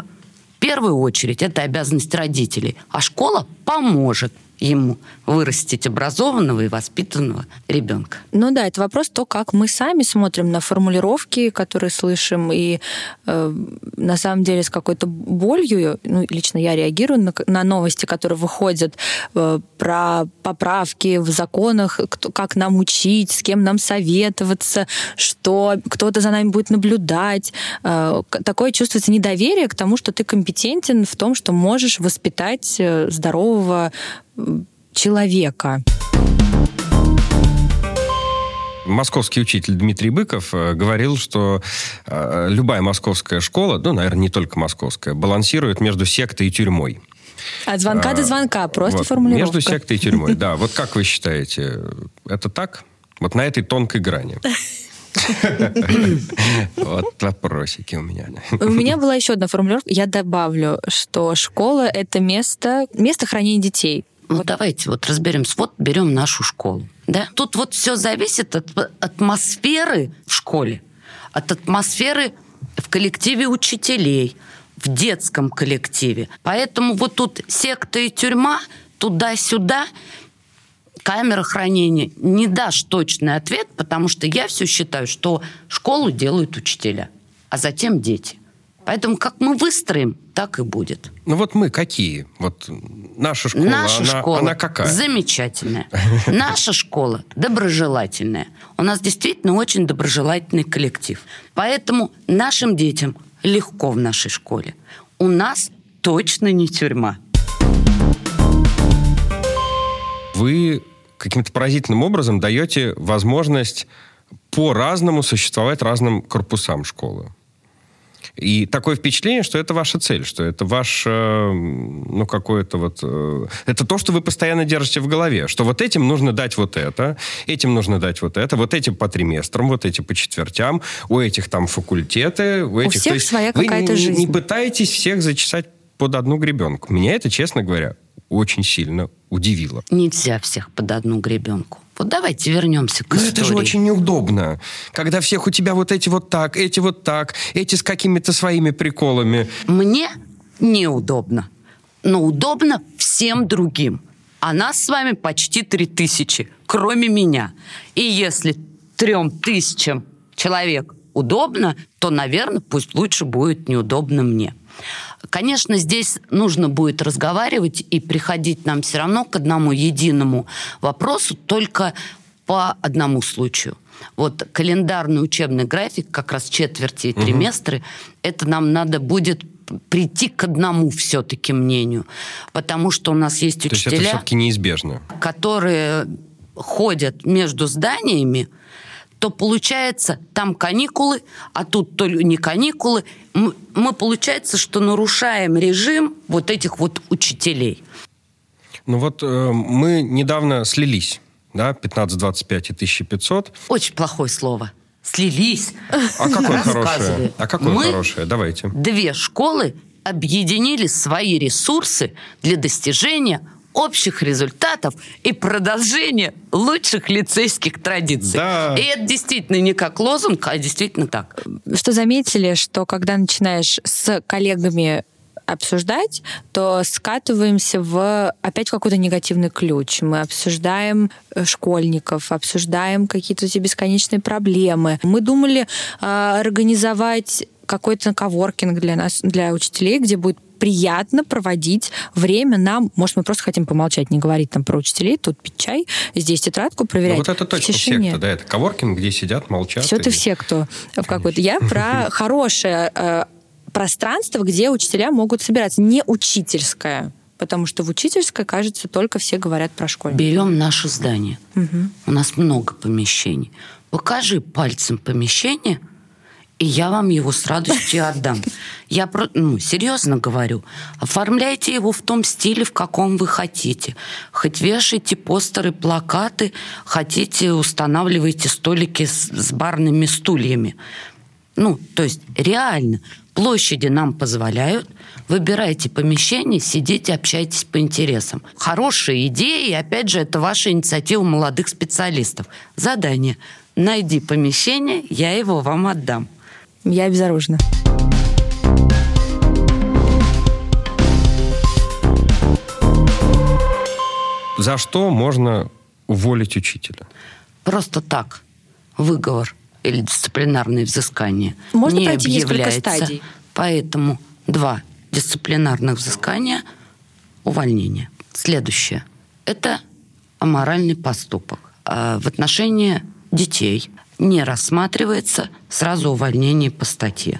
первую 0.67 0.99
очередь 0.99 1.41
это 1.41 1.61
обязанность 1.61 2.13
родителей, 2.13 2.75
а 2.89 2.99
школа 2.99 3.47
поможет. 3.63 4.33
ему 4.59 4.97
вырастить 5.27 5.85
образованного 5.85 6.61
и 6.61 6.67
воспитанного 6.69 7.45
ребенка. 7.67 8.19
Ну 8.31 8.51
да, 8.51 8.65
это 8.65 8.79
вопрос 8.79 9.09
то, 9.09 9.25
как 9.25 9.51
мы 9.51 9.67
сами 9.67 10.03
смотрим 10.03 10.51
на 10.51 10.61
формулировки, 10.61 11.49
которые 11.49 11.89
слышим, 11.89 12.51
и 12.51 12.79
э, 13.25 13.53
на 13.97 14.17
самом 14.17 14.45
деле 14.45 14.63
с 14.63 14.69
какой-то 14.69 15.05
болью, 15.05 15.99
ну 16.03 16.25
лично 16.29 16.57
я 16.59 16.75
реагирую 16.75 17.19
на, 17.21 17.33
на 17.45 17.63
новости, 17.65 18.05
которые 18.05 18.37
выходят 18.37 18.97
э, 19.35 19.59
про 19.77 20.25
поправки 20.43 21.17
в 21.17 21.29
законах, 21.29 21.99
кто, 22.09 22.31
как 22.31 22.55
нам 22.55 22.77
учить, 22.77 23.31
с 23.31 23.43
кем 23.43 23.63
нам 23.63 23.79
советоваться, 23.79 24.87
что 25.17 25.75
кто-то 25.89 26.21
за 26.21 26.31
нами 26.31 26.47
будет 26.47 26.69
наблюдать. 26.69 27.51
Э, 27.83 28.21
такое 28.45 28.71
чувствуется 28.71 29.11
недоверие 29.11 29.67
к 29.67 29.75
тому, 29.75 29.97
что 29.97 30.13
ты 30.13 30.23
компетентен 30.23 31.05
в 31.05 31.17
том, 31.17 31.35
что 31.35 31.51
можешь 31.51 31.99
воспитать 31.99 32.77
э, 32.79 33.09
здорового 33.09 33.91
человека. 34.97 35.81
Московский 38.85 39.41
учитель 39.41 39.75
Дмитрий 39.75 40.09
Быков 40.09 40.53
э, 40.53 40.73
говорил, 40.73 41.17
что 41.17 41.61
э, 42.05 42.47
любая 42.49 42.81
московская 42.81 43.41
школа, 43.41 43.77
ну, 43.77 43.93
наверное, 43.93 44.21
не 44.21 44.29
только 44.29 44.57
московская, 44.57 45.13
балансирует 45.13 45.81
между 45.81 46.05
сектой 46.05 46.47
и 46.47 46.51
тюрьмой. 46.51 46.99
От 47.65 47.81
звонка 47.81 48.11
а, 48.11 48.13
до 48.15 48.23
звонка, 48.23 48.67
просто 48.69 48.99
вот, 48.99 49.07
формулировка. 49.07 49.55
Между 49.55 49.69
сектой 49.69 49.97
и 49.97 49.99
тюрьмой, 49.99 50.33
да. 50.35 50.55
Вот 50.55 50.71
как 50.71 50.95
вы 50.95 51.03
считаете, 51.03 51.81
это 52.27 52.49
так? 52.49 52.83
Вот 53.19 53.35
на 53.35 53.45
этой 53.45 53.63
тонкой 53.63 54.01
грани. 54.01 54.37
Вот 56.75 57.21
вопросики 57.21 57.95
у 57.95 58.01
меня. 58.01 58.27
У 58.51 58.69
меня 58.69 58.97
была 58.97 59.15
еще 59.15 59.33
одна 59.33 59.47
формулировка. 59.47 59.89
Я 59.91 60.05
добавлю, 60.05 60.79
что 60.87 61.33
школа— 61.33 61.87
это 61.93 62.19
место, 62.19 62.85
место 62.93 63.25
хранения 63.25 63.61
детей. 63.61 64.05
Ну, 64.29 64.43
давайте 64.43 64.89
вот 64.89 65.05
разберемся. 65.05 65.55
Вот 65.57 65.73
берем 65.77 66.13
нашу 66.13 66.43
школу. 66.43 66.87
Да? 67.07 67.27
Тут 67.33 67.55
вот 67.55 67.73
все 67.73 67.95
зависит 67.95 68.55
от 68.55 68.77
атмосферы 68.99 70.11
в 70.25 70.33
школе, 70.33 70.81
от 71.31 71.51
атмосферы 71.51 72.33
в 72.75 72.89
коллективе 72.89 73.47
учителей, 73.47 74.35
в 74.75 74.89
детском 74.89 75.49
коллективе. 75.49 76.29
Поэтому 76.43 76.95
вот 76.95 77.15
тут 77.15 77.41
секта 77.47 77.99
и 77.99 78.09
тюрьма 78.09 78.59
туда-сюда 78.99 79.87
камера 81.03 81.43
хранения 81.43 82.11
не 82.17 82.47
дашь 82.47 82.83
точный 82.83 83.35
ответ, 83.35 83.67
потому 83.77 84.09
что 84.09 84.27
я 84.27 84.47
все 84.47 84.65
считаю, 84.65 85.07
что 85.07 85.41
школу 85.69 86.11
делают 86.11 86.57
учителя, 86.57 87.09
а 87.49 87.57
затем 87.57 88.01
дети. 88.01 88.39
Поэтому 88.85 89.17
как 89.17 89.35
мы 89.39 89.55
выстроим, 89.55 90.17
так 90.37 90.59
и 90.59 90.61
будет. 90.61 91.11
Ну 91.25 91.35
вот 91.35 91.55
мы 91.55 91.71
какие? 91.71 92.27
Вот 92.37 92.69
наша 92.69 93.49
школа, 93.49 93.65
наша 93.65 94.03
она, 94.03 94.19
школа 94.19 94.37
она 94.37 94.53
какая? 94.53 94.87
Замечательная. 94.87 95.87
Наша 96.27 96.73
школа 96.73 97.23
доброжелательная. 97.35 98.45
У 98.77 98.83
нас 98.83 98.99
действительно 98.99 99.55
очень 99.55 99.87
доброжелательный 99.87 100.63
коллектив. 100.63 101.19
Поэтому 101.55 102.11
нашим 102.27 102.75
детям 102.75 103.17
легко 103.41 103.89
в 103.89 103.97
нашей 103.97 104.29
школе. 104.29 104.75
У 105.17 105.27
нас 105.27 105.71
точно 106.01 106.51
не 106.51 106.67
тюрьма. 106.67 107.17
Вы 110.35 110.83
каким-то 111.17 111.51
поразительным 111.51 112.03
образом 112.03 112.39
даете 112.39 112.93
возможность 112.95 113.87
по-разному 114.51 115.23
существовать 115.23 115.81
разным 115.81 116.21
корпусам 116.21 116.83
школы. 116.83 117.31
И 118.35 118.65
такое 118.65 118.95
впечатление, 118.95 119.43
что 119.43 119.57
это 119.57 119.73
ваша 119.73 119.99
цель, 119.99 120.25
что 120.25 120.43
это 120.43 120.65
ваш, 120.65 121.03
э, 121.05 121.51
ну, 121.51 122.25
какое-то 122.25 122.77
вот... 122.77 122.99
Э, 123.03 123.45
это 123.65 123.85
то, 123.85 123.97
что 123.97 124.11
вы 124.11 124.21
постоянно 124.21 124.65
держите 124.65 124.99
в 124.99 125.07
голове, 125.07 125.47
что 125.47 125.63
вот 125.63 125.81
этим 125.81 126.07
нужно 126.07 126.33
дать 126.33 126.57
вот 126.57 126.77
это, 126.77 127.17
этим 127.45 127.73
нужно 127.73 127.99
дать 127.99 128.21
вот 128.21 128.37
это, 128.37 128.55
вот 128.55 128.73
этим 128.73 128.95
по 128.95 129.07
триместрам, 129.07 129.67
вот 129.67 129.85
эти 129.85 130.01
по 130.01 130.15
четвертям, 130.15 130.81
у 131.09 131.19
этих 131.19 131.49
там 131.49 131.67
факультеты, 131.67 132.65
у 132.65 132.79
этих... 132.79 132.97
У 132.97 132.99
всех 132.99 133.21
своя 133.21 133.53
какая-то 133.53 133.95
жизнь. 133.95 134.13
Вы 134.13 134.19
не 134.19 134.27
пытаетесь 134.27 134.89
всех 134.89 135.21
зачесать 135.21 135.67
под 135.97 136.15
одну 136.15 136.37
гребенку. 136.37 136.93
Меня 136.93 137.13
это, 137.13 137.29
честно 137.29 137.63
говоря, 137.63 137.95
очень 138.29 138.63
сильно 138.63 139.09
удивило. 139.29 139.83
Нельзя 139.89 140.39
всех 140.39 140.71
под 140.71 140.91
одну 140.91 141.19
гребенку. 141.19 141.79
Вот 141.97 142.09
давайте 142.09 142.51
вернемся 142.51 143.03
к 143.03 143.13
Но 143.13 143.17
истории. 143.17 143.31
это 143.31 143.43
же 143.43 143.55
очень 143.55 143.83
неудобно, 143.83 144.59
когда 144.91 145.19
всех 145.19 145.47
у 145.47 145.51
тебя 145.51 145.73
вот 145.73 145.91
эти 145.91 146.09
вот 146.09 146.29
так, 146.29 146.55
эти 146.55 146.79
вот 146.79 147.03
так, 147.03 147.33
эти 147.53 147.75
с 147.75 147.83
какими-то 147.83 148.33
своими 148.33 148.71
приколами. 148.71 149.49
Мне 149.65 150.09
неудобно, 150.59 151.49
но 152.03 152.23
удобно 152.23 152.81
всем 152.97 153.47
другим. 153.47 154.01
А 154.39 154.53
нас 154.53 154.83
с 154.83 154.89
вами 154.89 155.13
почти 155.13 155.63
три 155.63 155.87
тысячи, 155.87 156.49
кроме 156.67 157.07
меня. 157.07 157.53
И 157.95 158.01
если 158.01 158.55
трем 158.95 159.31
тысячам 159.31 160.05
человек 160.35 160.93
удобно, 161.13 161.75
то, 161.97 162.11
наверное, 162.11 162.61
пусть 162.61 162.93
лучше 162.93 163.25
будет 163.25 163.67
неудобно 163.67 164.21
мне. 164.21 164.53
Конечно, 165.29 165.77
здесь 165.77 166.19
нужно 166.29 166.69
будет 166.69 167.01
разговаривать 167.01 167.83
и 167.89 167.99
приходить 167.99 168.65
нам 168.65 168.81
все 168.81 168.99
равно 168.99 169.25
к 169.25 169.35
одному 169.35 169.71
единому 169.71 170.47
вопросу, 170.81 171.35
только 171.35 171.93
по 172.45 172.77
одному 172.81 173.21
случаю. 173.21 173.77
Вот 174.15 174.47
календарный 174.51 175.23
учебный 175.23 175.65
график, 175.65 176.09
как 176.11 176.31
раз 176.31 176.49
четверти 176.49 177.07
и 177.07 177.13
триместры, 177.13 177.77
угу. 177.77 177.85
это 178.21 178.47
нам 178.47 178.71
надо 178.71 178.99
будет 178.99 179.41
прийти 179.89 180.29
к 180.29 180.43
одному 180.45 180.89
все-таки 180.89 181.51
мнению. 181.51 182.05
Потому 182.53 182.91
что 182.91 183.11
у 183.11 183.15
нас 183.15 183.39
есть 183.39 183.65
учителя... 183.65 183.89
То 183.89 183.89
есть 183.89 184.01
это 184.03 184.17
все-таки 184.17 184.35
неизбежно. 184.35 185.01
Которые 185.19 186.07
ходят 186.55 187.25
между 187.25 187.67
зданиями, 187.67 188.47
то 189.19 189.29
получается 189.29 190.19
там 190.33 190.53
каникулы, 190.55 191.21
а 191.53 191.65
тут 191.65 191.95
то 191.95 192.07
не 192.07 192.37
каникулы. 192.37 193.03
Мы, 193.33 193.53
мы 193.75 193.93
получается, 193.93 194.57
что 194.57 194.79
нарушаем 194.79 195.57
режим 195.57 196.15
вот 196.27 196.49
этих 196.49 196.79
вот 196.79 197.01
учителей. 197.09 197.83
Ну 198.85 198.99
вот 198.99 199.21
э, 199.23 199.51
мы 199.51 200.01
недавно 200.01 200.65
слились, 200.65 201.19
да, 201.53 201.69
1525 201.69 202.69
и 202.69 202.73
1500. 202.73 203.53
Очень 203.69 203.95
плохое 203.95 204.29
слово. 204.29 204.71
Слились. 205.01 205.73
А 206.19 206.29
какое 206.29 206.59
хорошее? 206.59 207.33
А 207.37 207.47
какое 207.47 207.69
мы 207.69 207.83
хорошее? 207.85 208.25
Давайте. 208.25 208.69
Две 208.69 209.13
школы 209.13 209.75
объединили 210.03 210.87
свои 210.87 211.37
ресурсы 211.37 212.13
для 212.41 212.55
достижения 212.55 213.41
общих 213.77 214.23
результатов 214.23 214.95
и 215.23 215.33
продолжения 215.33 216.33
лучших 216.51 217.09
лицейских 217.09 217.81
традиций. 217.81 218.39
Да. 218.39 218.75
И 218.77 218.81
это 218.81 219.03
действительно 219.03 219.57
не 219.57 219.73
как 219.73 219.99
лозунг, 219.99 220.47
а 220.47 220.57
действительно 220.57 221.07
так. 221.07 221.43
Что 221.75 221.91
заметили, 221.91 222.55
что 222.55 222.85
когда 222.85 223.17
начинаешь 223.17 223.79
с 223.83 224.21
коллегами 224.25 225.05
обсуждать, 225.45 226.23
то 226.51 226.81
скатываемся 226.83 227.79
в 227.79 228.33
опять 228.41 228.69
какой-то 228.69 228.97
негативный 228.97 229.49
ключ. 229.49 230.01
Мы 230.01 230.19
обсуждаем 230.21 231.09
э, 231.35 231.45
школьников, 231.45 232.31
обсуждаем 232.31 233.07
какие-то 233.07 233.45
эти 233.45 233.59
бесконечные 233.59 234.19
проблемы. 234.19 234.99
Мы 235.03 235.21
думали 235.21 235.61
э, 235.61 236.05
организовать 236.05 237.47
какой-то 237.65 238.13
коворкинг 238.13 238.79
для 238.79 238.95
нас, 238.95 239.19
для 239.21 239.53
учителей, 239.53 239.99
где 239.99 240.17
будет 240.17 240.37
приятно 240.57 241.23
проводить 241.23 241.91
время 242.15 242.57
нам. 242.57 242.91
Может, 242.95 243.17
мы 243.17 243.23
просто 243.23 243.43
хотим 243.43 243.65
помолчать, 243.65 244.11
не 244.11 244.19
говорить 244.19 244.49
там 244.49 244.63
про 244.63 244.77
учителей, 244.77 245.17
тут 245.17 245.41
пить 245.41 245.57
чай, 245.57 245.87
здесь 246.15 246.41
тетрадку 246.41 246.85
проверять. 246.85 247.17
Ну, 247.17 247.23
вот 247.23 247.29
это 247.29 247.45
точно 247.45 247.73
в 247.73 247.77
секта, 247.77 248.17
да, 248.17 248.27
это 248.29 248.43
коворкинг, 248.45 248.97
где 248.97 249.11
сидят, 249.11 249.49
молчат. 249.49 249.83
Все 249.83 249.97
и... 249.97 249.99
это 249.99 250.09
все, 250.09 250.35
кто 250.35 250.67
в 250.95 251.03
какой-то. 251.03 251.41
Я 251.41 251.59
про 251.59 252.07
хорошее 252.11 252.91
э, 252.93 253.25
пространство, 253.71 254.43
где 254.43 254.69
учителя 254.69 255.11
могут 255.11 255.41
собираться, 255.41 255.81
не 255.81 256.03
учительское. 256.05 257.11
Потому 257.37 257.67
что 257.67 257.83
в 257.83 257.89
учительской, 257.89 258.45
кажется, 258.45 258.87
только 258.87 259.19
все 259.19 259.37
говорят 259.37 259.71
про 259.71 259.87
школьников. 259.87 260.19
Берем 260.19 260.57
наше 260.57 260.89
здание. 260.89 261.37
Угу. 261.55 261.67
У 262.07 262.11
нас 262.11 262.35
много 262.35 262.73
помещений. 262.73 263.51
Покажи 263.91 264.41
пальцем 264.41 264.97
помещение– 264.97 265.79
и 266.59 266.65
я 266.65 266.89
вам 266.89 267.09
его 267.09 267.31
с 267.31 267.45
радостью 267.45 268.07
отдам. 268.07 268.41
Я 268.89 269.09
ну, 269.33 269.59
серьезно 269.59 270.17
говорю, 270.17 270.63
оформляйте 270.99 271.73
его 271.73 271.91
в 271.91 272.01
том 272.01 272.23
стиле, 272.23 272.63
в 272.63 272.73
каком 272.73 273.17
вы 273.17 273.27
хотите. 273.27 273.95
Хоть 274.31 274.61
вешайте 274.61 275.15
постеры, 275.15 275.71
плакаты, 275.71 276.53
хотите, 276.83 277.53
устанавливайте 277.53 278.49
столики 278.49 279.05
с, 279.05 279.29
с 279.29 279.51
барными 279.51 280.05
стульями. 280.05 280.75
Ну, 281.55 281.79
то 281.95 282.03
есть 282.03 282.21
реально, 282.35 283.01
площади 283.33 283.87
нам 283.87 284.13
позволяют, 284.13 284.89
выбирайте 285.27 285.89
помещение, 285.89 286.59
сидите, 286.59 287.13
общайтесь 287.13 287.65
по 287.65 287.79
интересам. 287.79 288.41
Хорошие 288.55 289.27
идеи, 289.27 289.73
опять 289.73 290.09
же, 290.09 290.19
это 290.19 290.39
ваша 290.39 290.71
инициатива 290.71 291.21
молодых 291.21 291.67
специалистов. 291.67 292.47
Задание. 292.75 293.37
Найди 293.75 294.19
помещение, 294.19 295.03
я 295.11 295.33
его 295.33 295.61
вам 295.61 295.85
отдам. 295.85 296.27
Я 296.83 297.05
обезоружена. 297.05 297.57
За 304.57 304.77
что 304.77 305.09
можно 305.09 305.69
уволить 306.07 306.57
учителя? 306.57 307.07
Просто 307.63 308.01
так. 308.01 308.41
Выговор 308.97 309.55
или 309.83 310.01
дисциплинарное 310.01 310.83
взыскание 310.85 311.55
Можно 311.73 311.99
не 311.99 312.05
пройти 312.05 312.31
несколько 312.31 312.71
стадий. 312.71 313.21
Поэтому 313.53 314.19
два 314.47 314.81
дисциплинарных 315.11 315.97
взыскания, 315.97 316.63
увольнение. 317.43 318.09
Следующее. 318.33 319.03
Это 319.45 319.79
аморальный 320.39 320.95
поступок. 320.95 321.59
А 321.85 322.19
в 322.19 322.27
отношении 322.27 323.01
детей 323.31 323.89
не 324.19 324.43
рассматривается 324.43 325.49
сразу 325.69 326.11
увольнение 326.11 326.71
по 326.71 326.85
статье. 326.85 327.39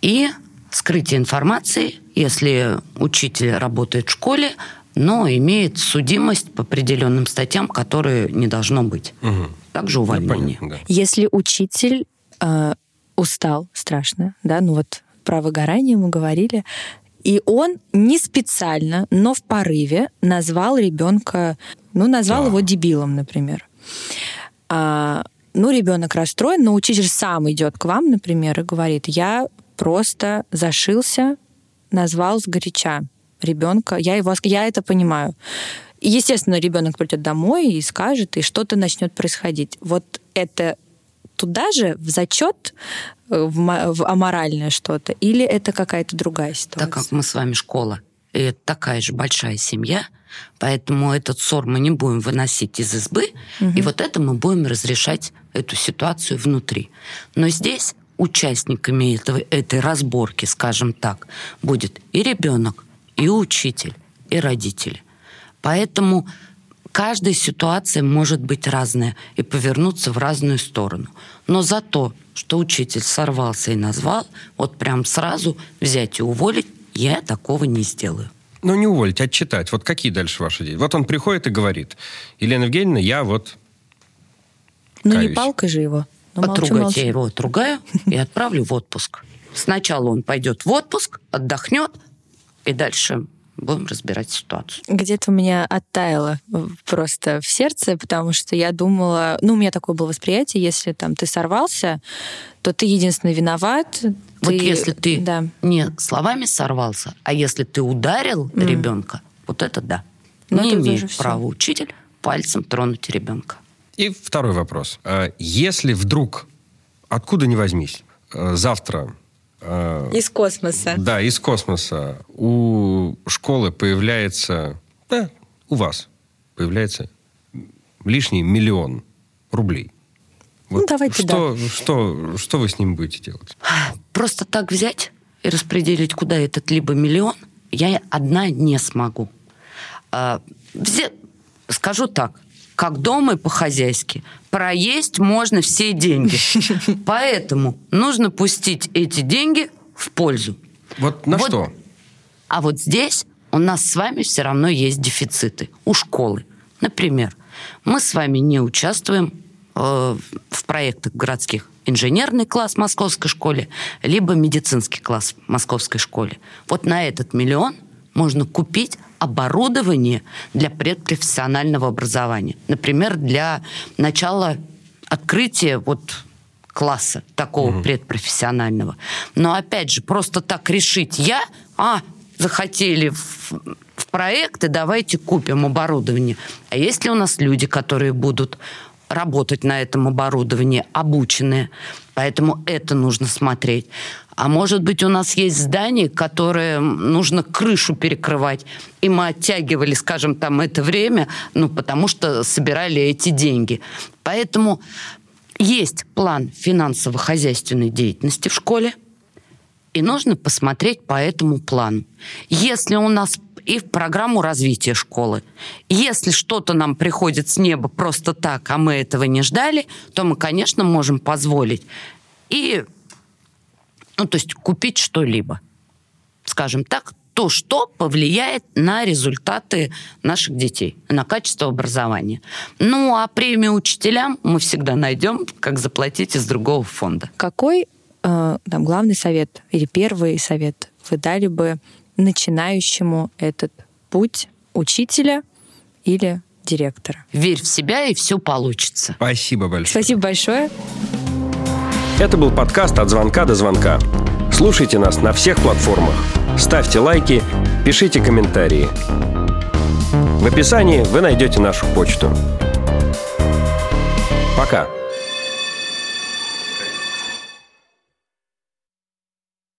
И 0.00 0.28
скрытие 0.70 1.18
информации, 1.18 1.96
если 2.14 2.78
учитель 2.96 3.52
работает 3.52 4.08
в 4.08 4.12
школе, 4.12 4.52
но 4.94 5.28
имеет 5.28 5.78
судимость 5.78 6.52
по 6.52 6.62
определенным 6.62 7.26
статьям, 7.26 7.68
которые 7.68 8.28
не 8.30 8.46
должно 8.46 8.82
быть. 8.82 9.14
Угу. 9.22 9.48
Также 9.72 10.00
увольнение. 10.00 10.58
Понятно, 10.58 10.68
да. 10.70 10.78
Если 10.88 11.28
учитель 11.30 12.04
э, 12.40 12.74
устал 13.16 13.68
страшно, 13.72 14.34
да, 14.42 14.60
ну 14.60 14.74
вот 14.74 15.02
про 15.24 15.40
выгорание 15.40 15.96
мы 15.96 16.08
говорили, 16.10 16.64
и 17.22 17.40
он 17.46 17.76
не 17.92 18.18
специально, 18.18 19.06
но 19.10 19.32
в 19.34 19.42
порыве 19.42 20.08
назвал 20.20 20.76
ребенка, 20.76 21.56
ну, 21.92 22.08
назвал 22.08 22.42
Да. 22.42 22.48
его 22.48 22.60
дебилом, 22.60 23.14
например. 23.14 23.68
А, 24.74 25.22
ну, 25.52 25.70
ребенок 25.70 26.14
расстроен, 26.14 26.64
но 26.64 26.72
учитель 26.72 27.06
сам 27.06 27.50
идет 27.50 27.76
к 27.76 27.84
вам, 27.84 28.10
например, 28.10 28.58
и 28.58 28.62
говорит, 28.62 29.04
я 29.06 29.48
просто 29.76 30.46
зашился, 30.50 31.36
назвал 31.90 32.40
сгоряча 32.40 33.02
ребенка, 33.42 33.96
я 33.96 34.16
его, 34.16 34.32
я 34.44 34.66
это 34.66 34.80
понимаю. 34.80 35.34
И, 36.00 36.08
естественно, 36.08 36.58
ребенок 36.58 36.96
придет 36.96 37.20
домой 37.20 37.70
и 37.70 37.82
скажет, 37.82 38.38
и 38.38 38.40
что-то 38.40 38.76
начнет 38.76 39.12
происходить. 39.12 39.76
Вот 39.82 40.22
это 40.32 40.78
туда 41.36 41.70
же 41.72 41.96
в 41.98 42.08
зачет, 42.08 42.72
в, 43.28 43.50
в 43.50 44.04
аморальное 44.06 44.70
что-то, 44.70 45.12
или 45.12 45.44
это 45.44 45.72
какая-то 45.72 46.16
другая 46.16 46.54
ситуация? 46.54 46.86
Так 46.86 46.94
как 46.94 47.12
мы 47.12 47.22
с 47.22 47.34
вами 47.34 47.52
школа, 47.52 48.00
и 48.32 48.38
это 48.38 48.58
такая 48.64 49.02
же 49.02 49.12
большая 49.12 49.58
семья, 49.58 50.06
поэтому 50.58 51.12
этот 51.12 51.38
ссор 51.38 51.66
мы 51.66 51.80
не 51.80 51.90
будем 51.90 52.20
выносить 52.20 52.80
из 52.80 52.94
избы, 52.94 53.32
и 53.60 53.82
вот 53.82 54.00
это 54.00 54.20
мы 54.20 54.34
будем 54.34 54.66
разрешать 54.66 55.32
эту 55.52 55.76
ситуацию 55.76 56.38
внутри. 56.38 56.90
Но 57.34 57.48
здесь 57.48 57.94
участниками 58.16 59.16
этого, 59.16 59.42
этой 59.50 59.80
разборки, 59.80 60.44
скажем 60.44 60.92
так, 60.92 61.26
будет 61.62 62.00
и 62.12 62.22
ребенок, 62.22 62.84
и 63.16 63.28
учитель, 63.28 63.94
и 64.30 64.38
родители. 64.38 65.02
Поэтому 65.60 66.26
каждая 66.92 67.34
ситуация 67.34 68.02
может 68.02 68.40
быть 68.40 68.66
разная 68.66 69.16
и 69.36 69.42
повернуться 69.42 70.12
в 70.12 70.18
разную 70.18 70.58
сторону. 70.58 71.08
Но 71.46 71.62
за 71.62 71.80
то, 71.80 72.12
что 72.34 72.58
учитель 72.58 73.02
сорвался 73.02 73.72
и 73.72 73.76
назвал, 73.76 74.26
вот 74.56 74.78
прям 74.78 75.04
сразу 75.04 75.56
взять 75.80 76.18
и 76.18 76.22
уволить, 76.22 76.66
я 76.94 77.20
такого 77.22 77.64
не 77.64 77.82
сделаю. 77.82 78.30
Ну, 78.62 78.76
не 78.76 78.86
уволить, 78.86 79.20
отчитать. 79.20 79.72
Вот 79.72 79.82
какие 79.84 80.12
дальше 80.12 80.42
ваши 80.42 80.58
действия? 80.58 80.78
Вот 80.78 80.94
он 80.94 81.04
приходит 81.04 81.46
и 81.48 81.50
говорит, 81.50 81.96
Елена 82.38 82.64
Евгеньевна, 82.64 83.00
я 83.00 83.24
вот... 83.24 83.56
Ну, 85.04 85.20
не 85.20 85.28
палкой 85.28 85.68
же 85.68 85.80
его. 85.80 86.06
Ну, 86.34 86.42
молчу, 86.42 86.62
Отругать 86.62 86.82
молчу. 86.82 87.00
я 87.00 87.06
его 87.06 87.24
отругаю 87.24 87.80
и 88.06 88.16
отправлю 88.16 88.64
в 88.64 88.72
отпуск. 88.72 89.24
Сначала 89.52 90.08
он 90.08 90.22
пойдет 90.22 90.64
в 90.64 90.70
отпуск, 90.70 91.20
отдохнет, 91.30 91.90
и 92.64 92.72
дальше 92.72 93.26
будем 93.62 93.86
разбирать 93.86 94.30
ситуацию. 94.30 94.82
Где-то 94.88 95.30
у 95.30 95.34
меня 95.34 95.64
оттаяло 95.64 96.38
просто 96.84 97.40
в 97.40 97.46
сердце, 97.46 97.96
потому 97.96 98.32
что 98.32 98.56
я 98.56 98.72
думала, 98.72 99.38
ну, 99.40 99.54
у 99.54 99.56
меня 99.56 99.70
такое 99.70 99.94
было 99.96 100.08
восприятие, 100.08 100.62
если 100.62 100.92
там 100.92 101.14
ты 101.14 101.26
сорвался, 101.26 102.00
то 102.62 102.72
ты 102.72 102.86
единственный 102.86 103.34
виноват. 103.34 104.00
Вот 104.42 104.50
ты- 104.50 104.56
если 104.64 104.92
ты 104.92 105.18
Да. 105.18 105.44
не 105.62 105.86
словами 105.98 106.44
сорвался, 106.44 107.14
а 107.22 107.32
если 107.32 107.64
ты 107.64 107.80
ударил 107.82 108.50
ребенка, 108.54 109.20
вот 109.46 109.62
это 109.62 109.80
да. 109.80 110.04
Ну, 110.50 110.62
не 110.62 110.74
имеет 110.74 111.16
права 111.16 111.44
учитель 111.44 111.94
пальцем 112.20 112.62
тронуть 112.64 113.08
ребенка. 113.08 113.56
И 113.96 114.08
второй 114.10 114.52
вопрос. 114.52 114.98
А 115.04 115.32
Если 115.38 115.92
вдруг, 115.92 116.46
откуда 117.08 117.46
ни 117.46 117.54
возьмись, 117.54 118.02
э, 118.34 118.54
завтра... 118.56 119.14
э, 119.62 120.10
Из 120.14 120.28
космоса. 120.30 120.94
Да, 120.98 121.20
из 121.20 121.38
космоса 121.40 122.18
у 122.28 123.14
школы 123.26 123.70
появляется, 123.72 124.80
да, 125.08 125.30
у 125.68 125.74
вас 125.76 126.08
появляется 126.54 127.08
лишний 128.04 128.42
миллион 128.42 129.02
рублей. 129.50 129.90
Ну, 130.70 130.84
давайте 130.86 131.22
что, 131.22 131.56
что, 131.56 132.36
что 132.38 132.58
вы 132.58 132.68
с 132.68 132.78
ним 132.78 132.96
будете 132.96 133.20
делать? 133.22 133.56
Просто 134.12 134.44
так 134.44 134.72
взять 134.72 135.12
и 135.42 135.48
распределить, 135.50 136.14
куда 136.14 136.36
этот 136.36 136.70
либо 136.70 136.94
миллион, 136.94 137.34
я 137.70 138.00
одна 138.10 138.48
не 138.50 138.78
смогу. 138.78 139.28
А, 140.10 140.40
взе- 140.74 141.12
Скажу 141.68 142.06
так, 142.06 142.38
как 142.74 142.98
дома 142.98 143.34
и 143.34 143.36
по-хозяйски. 143.36 144.22
Проесть 144.50 145.18
можно 145.18 145.60
все 145.60 145.92
деньги. 145.92 146.36
Поэтому 147.06 147.78
нужно 147.90 148.30
пустить 148.30 148.90
эти 148.94 149.20
деньги 149.20 149.70
в 149.94 150.10
пользу. 150.10 150.56
Вот 150.98 151.26
на 151.26 151.38
Вот 151.38 151.48
что? 151.48 151.72
А 152.48 152.60
вот 152.60 152.78
здесь 152.78 153.26
у 153.50 153.58
нас 153.58 153.84
с 153.84 153.96
вами 153.96 154.22
все 154.22 154.42
равно 154.42 154.68
есть 154.68 155.00
дефициты 155.00 155.70
у 155.84 155.94
школы. 155.94 156.44
Например, 156.80 157.34
мы 157.84 158.00
с 158.00 158.14
вами 158.14 158.38
не 158.38 158.60
участвуем 158.60 159.32
э, 159.74 160.16
в 160.50 160.64
проектах 160.64 161.14
городских 161.14 161.70
инженерный 161.84 162.46
класс 162.46 162.74
в 162.74 162.78
московской 162.78 163.28
школе, 163.28 163.68
либо 164.02 164.34
медицинский 164.34 165.00
класс 165.00 165.34
в 165.46 165.50
московской 165.50 165.98
школе. 165.98 166.38
Вот 166.68 166.84
на 166.84 167.06
этот 167.06 167.32
миллион 167.32 167.76
можно 168.14 168.44
купить 168.44 168.98
оборудование 169.18 170.22
для 170.54 170.70
предпрофессионального 170.70 171.88
образования. 171.88 172.56
Например, 172.68 173.16
для 173.16 173.62
начала 173.96 174.56
открытия 175.06 175.78
вот 175.78 176.24
класса 176.68 177.22
такого 177.36 177.82
предпрофессионального. 177.82 178.96
Но 179.34 179.54
опять 179.54 179.90
же, 179.90 180.02
просто 180.02 180.40
так 180.40 180.68
решить 180.70 181.18
я, 181.18 181.42
а, 181.76 182.00
захотели 182.38 183.10
в, 183.10 183.52
в 183.96 184.06
проекты, 184.10 184.68
давайте 184.68 185.18
купим 185.18 185.66
оборудование. 185.66 186.36
А 186.70 186.76
есть 186.76 187.04
ли 187.04 187.10
у 187.10 187.14
нас 187.14 187.38
люди, 187.38 187.66
которые 187.66 188.12
будут 188.12 188.58
работать 189.14 189.64
на 189.64 189.82
этом 189.82 190.08
оборудовании, 190.08 190.84
обученные? 190.92 191.70
Поэтому 192.14 192.62
это 192.66 192.94
нужно 192.94 193.26
смотреть. 193.26 193.86
А 194.34 194.48
может 194.48 194.82
быть, 194.82 195.02
у 195.02 195.08
нас 195.08 195.34
есть 195.34 195.58
здание, 195.58 196.08
которое 196.08 196.80
нужно 196.80 197.42
крышу 197.42 197.94
перекрывать. 197.94 198.64
И 199.00 199.08
мы 199.08 199.28
оттягивали, 199.28 199.94
скажем, 199.94 200.34
там 200.34 200.60
это 200.60 200.82
время, 200.82 201.28
ну, 201.54 201.68
потому 201.68 202.08
что 202.08 202.42
собирали 202.42 203.00
эти 203.00 203.28
деньги. 203.28 203.80
Поэтому 204.22 204.80
есть 205.58 206.06
план 206.14 206.50
финансово-хозяйственной 206.50 207.90
деятельности 207.90 208.48
в 208.48 208.54
школе, 208.54 208.94
и 209.92 210.00
нужно 210.00 210.36
посмотреть 210.36 211.04
по 211.04 211.20
этому 211.20 211.58
плану. 211.58 212.04
Если 212.48 212.96
у 212.96 213.08
нас 213.08 213.38
и 213.64 213.78
в 213.78 213.90
программу 213.90 214.42
развития 214.42 214.94
школы, 214.94 215.42
если 215.88 216.30
что-то 216.30 216.74
нам 216.74 216.96
приходит 216.96 217.48
с 217.48 217.56
неба 217.58 217.88
просто 217.88 218.34
так, 218.34 218.68
а 218.70 218.78
мы 218.78 218.94
этого 218.94 219.24
не 219.24 219.42
ждали, 219.42 219.86
то 220.14 220.24
мы, 220.24 220.36
конечно, 220.36 220.84
можем 220.84 221.18
позволить 221.18 221.82
и, 222.50 222.84
ну, 224.18 224.26
то 224.26 224.36
есть 224.36 224.54
купить 224.54 224.98
что-либо. 224.98 225.60
Скажем 226.44 226.84
так, 226.84 227.14
то, 227.34 227.48
что 227.48 227.86
повлияет 227.96 228.64
на 228.74 229.04
результаты 229.04 229.90
наших 230.22 230.56
детей, 230.56 230.96
на 231.08 231.24
качество 231.24 231.68
образования. 231.68 232.42
Ну, 232.78 233.16
а 233.16 233.26
премию 233.26 233.72
учителям 233.72 234.38
мы 234.42 234.58
всегда 234.58 234.96
найдем, 234.96 235.46
как 235.60 235.78
заплатить 235.78 236.36
из 236.36 236.46
другого 236.46 236.82
фонда. 236.82 237.30
Какой 237.36 237.86
э, 238.22 238.58
там, 238.70 238.84
главный 238.84 239.14
совет 239.14 239.62
или 239.70 239.86
первый 239.86 240.38
совет 240.38 240.90
вы 241.10 241.16
дали 241.16 241.46
бы 241.46 241.78
начинающему 242.16 243.30
этот 243.38 243.72
путь 244.10 244.48
учителя 244.74 245.42
или 246.04 246.42
директора? 246.64 247.24
Верь 247.32 247.60
в 247.60 247.66
себя, 247.66 248.04
и 248.06 248.14
все 248.14 248.38
получится. 248.38 249.14
Спасибо 249.16 249.68
большое. 249.68 250.02
Спасибо 250.02 250.20
большое. 250.20 250.70
Это 252.20 252.36
был 252.36 252.50
подкаст 252.50 252.98
«От 252.98 253.10
звонка 253.10 253.44
до 253.44 253.54
звонка». 253.54 253.98
Слушайте 254.52 254.98
нас 254.98 255.20
на 255.20 255.32
всех 255.32 255.56
платформах. 255.60 256.14
Ставьте 256.58 257.00
лайки, 257.00 257.42
пишите 257.84 258.22
комментарии. 258.22 258.86
В 260.12 260.46
описании 260.46 261.02
вы 261.02 261.20
найдете 261.20 261.58
нашу 261.58 261.86
почту. 261.86 262.30
Пока. 264.56 264.86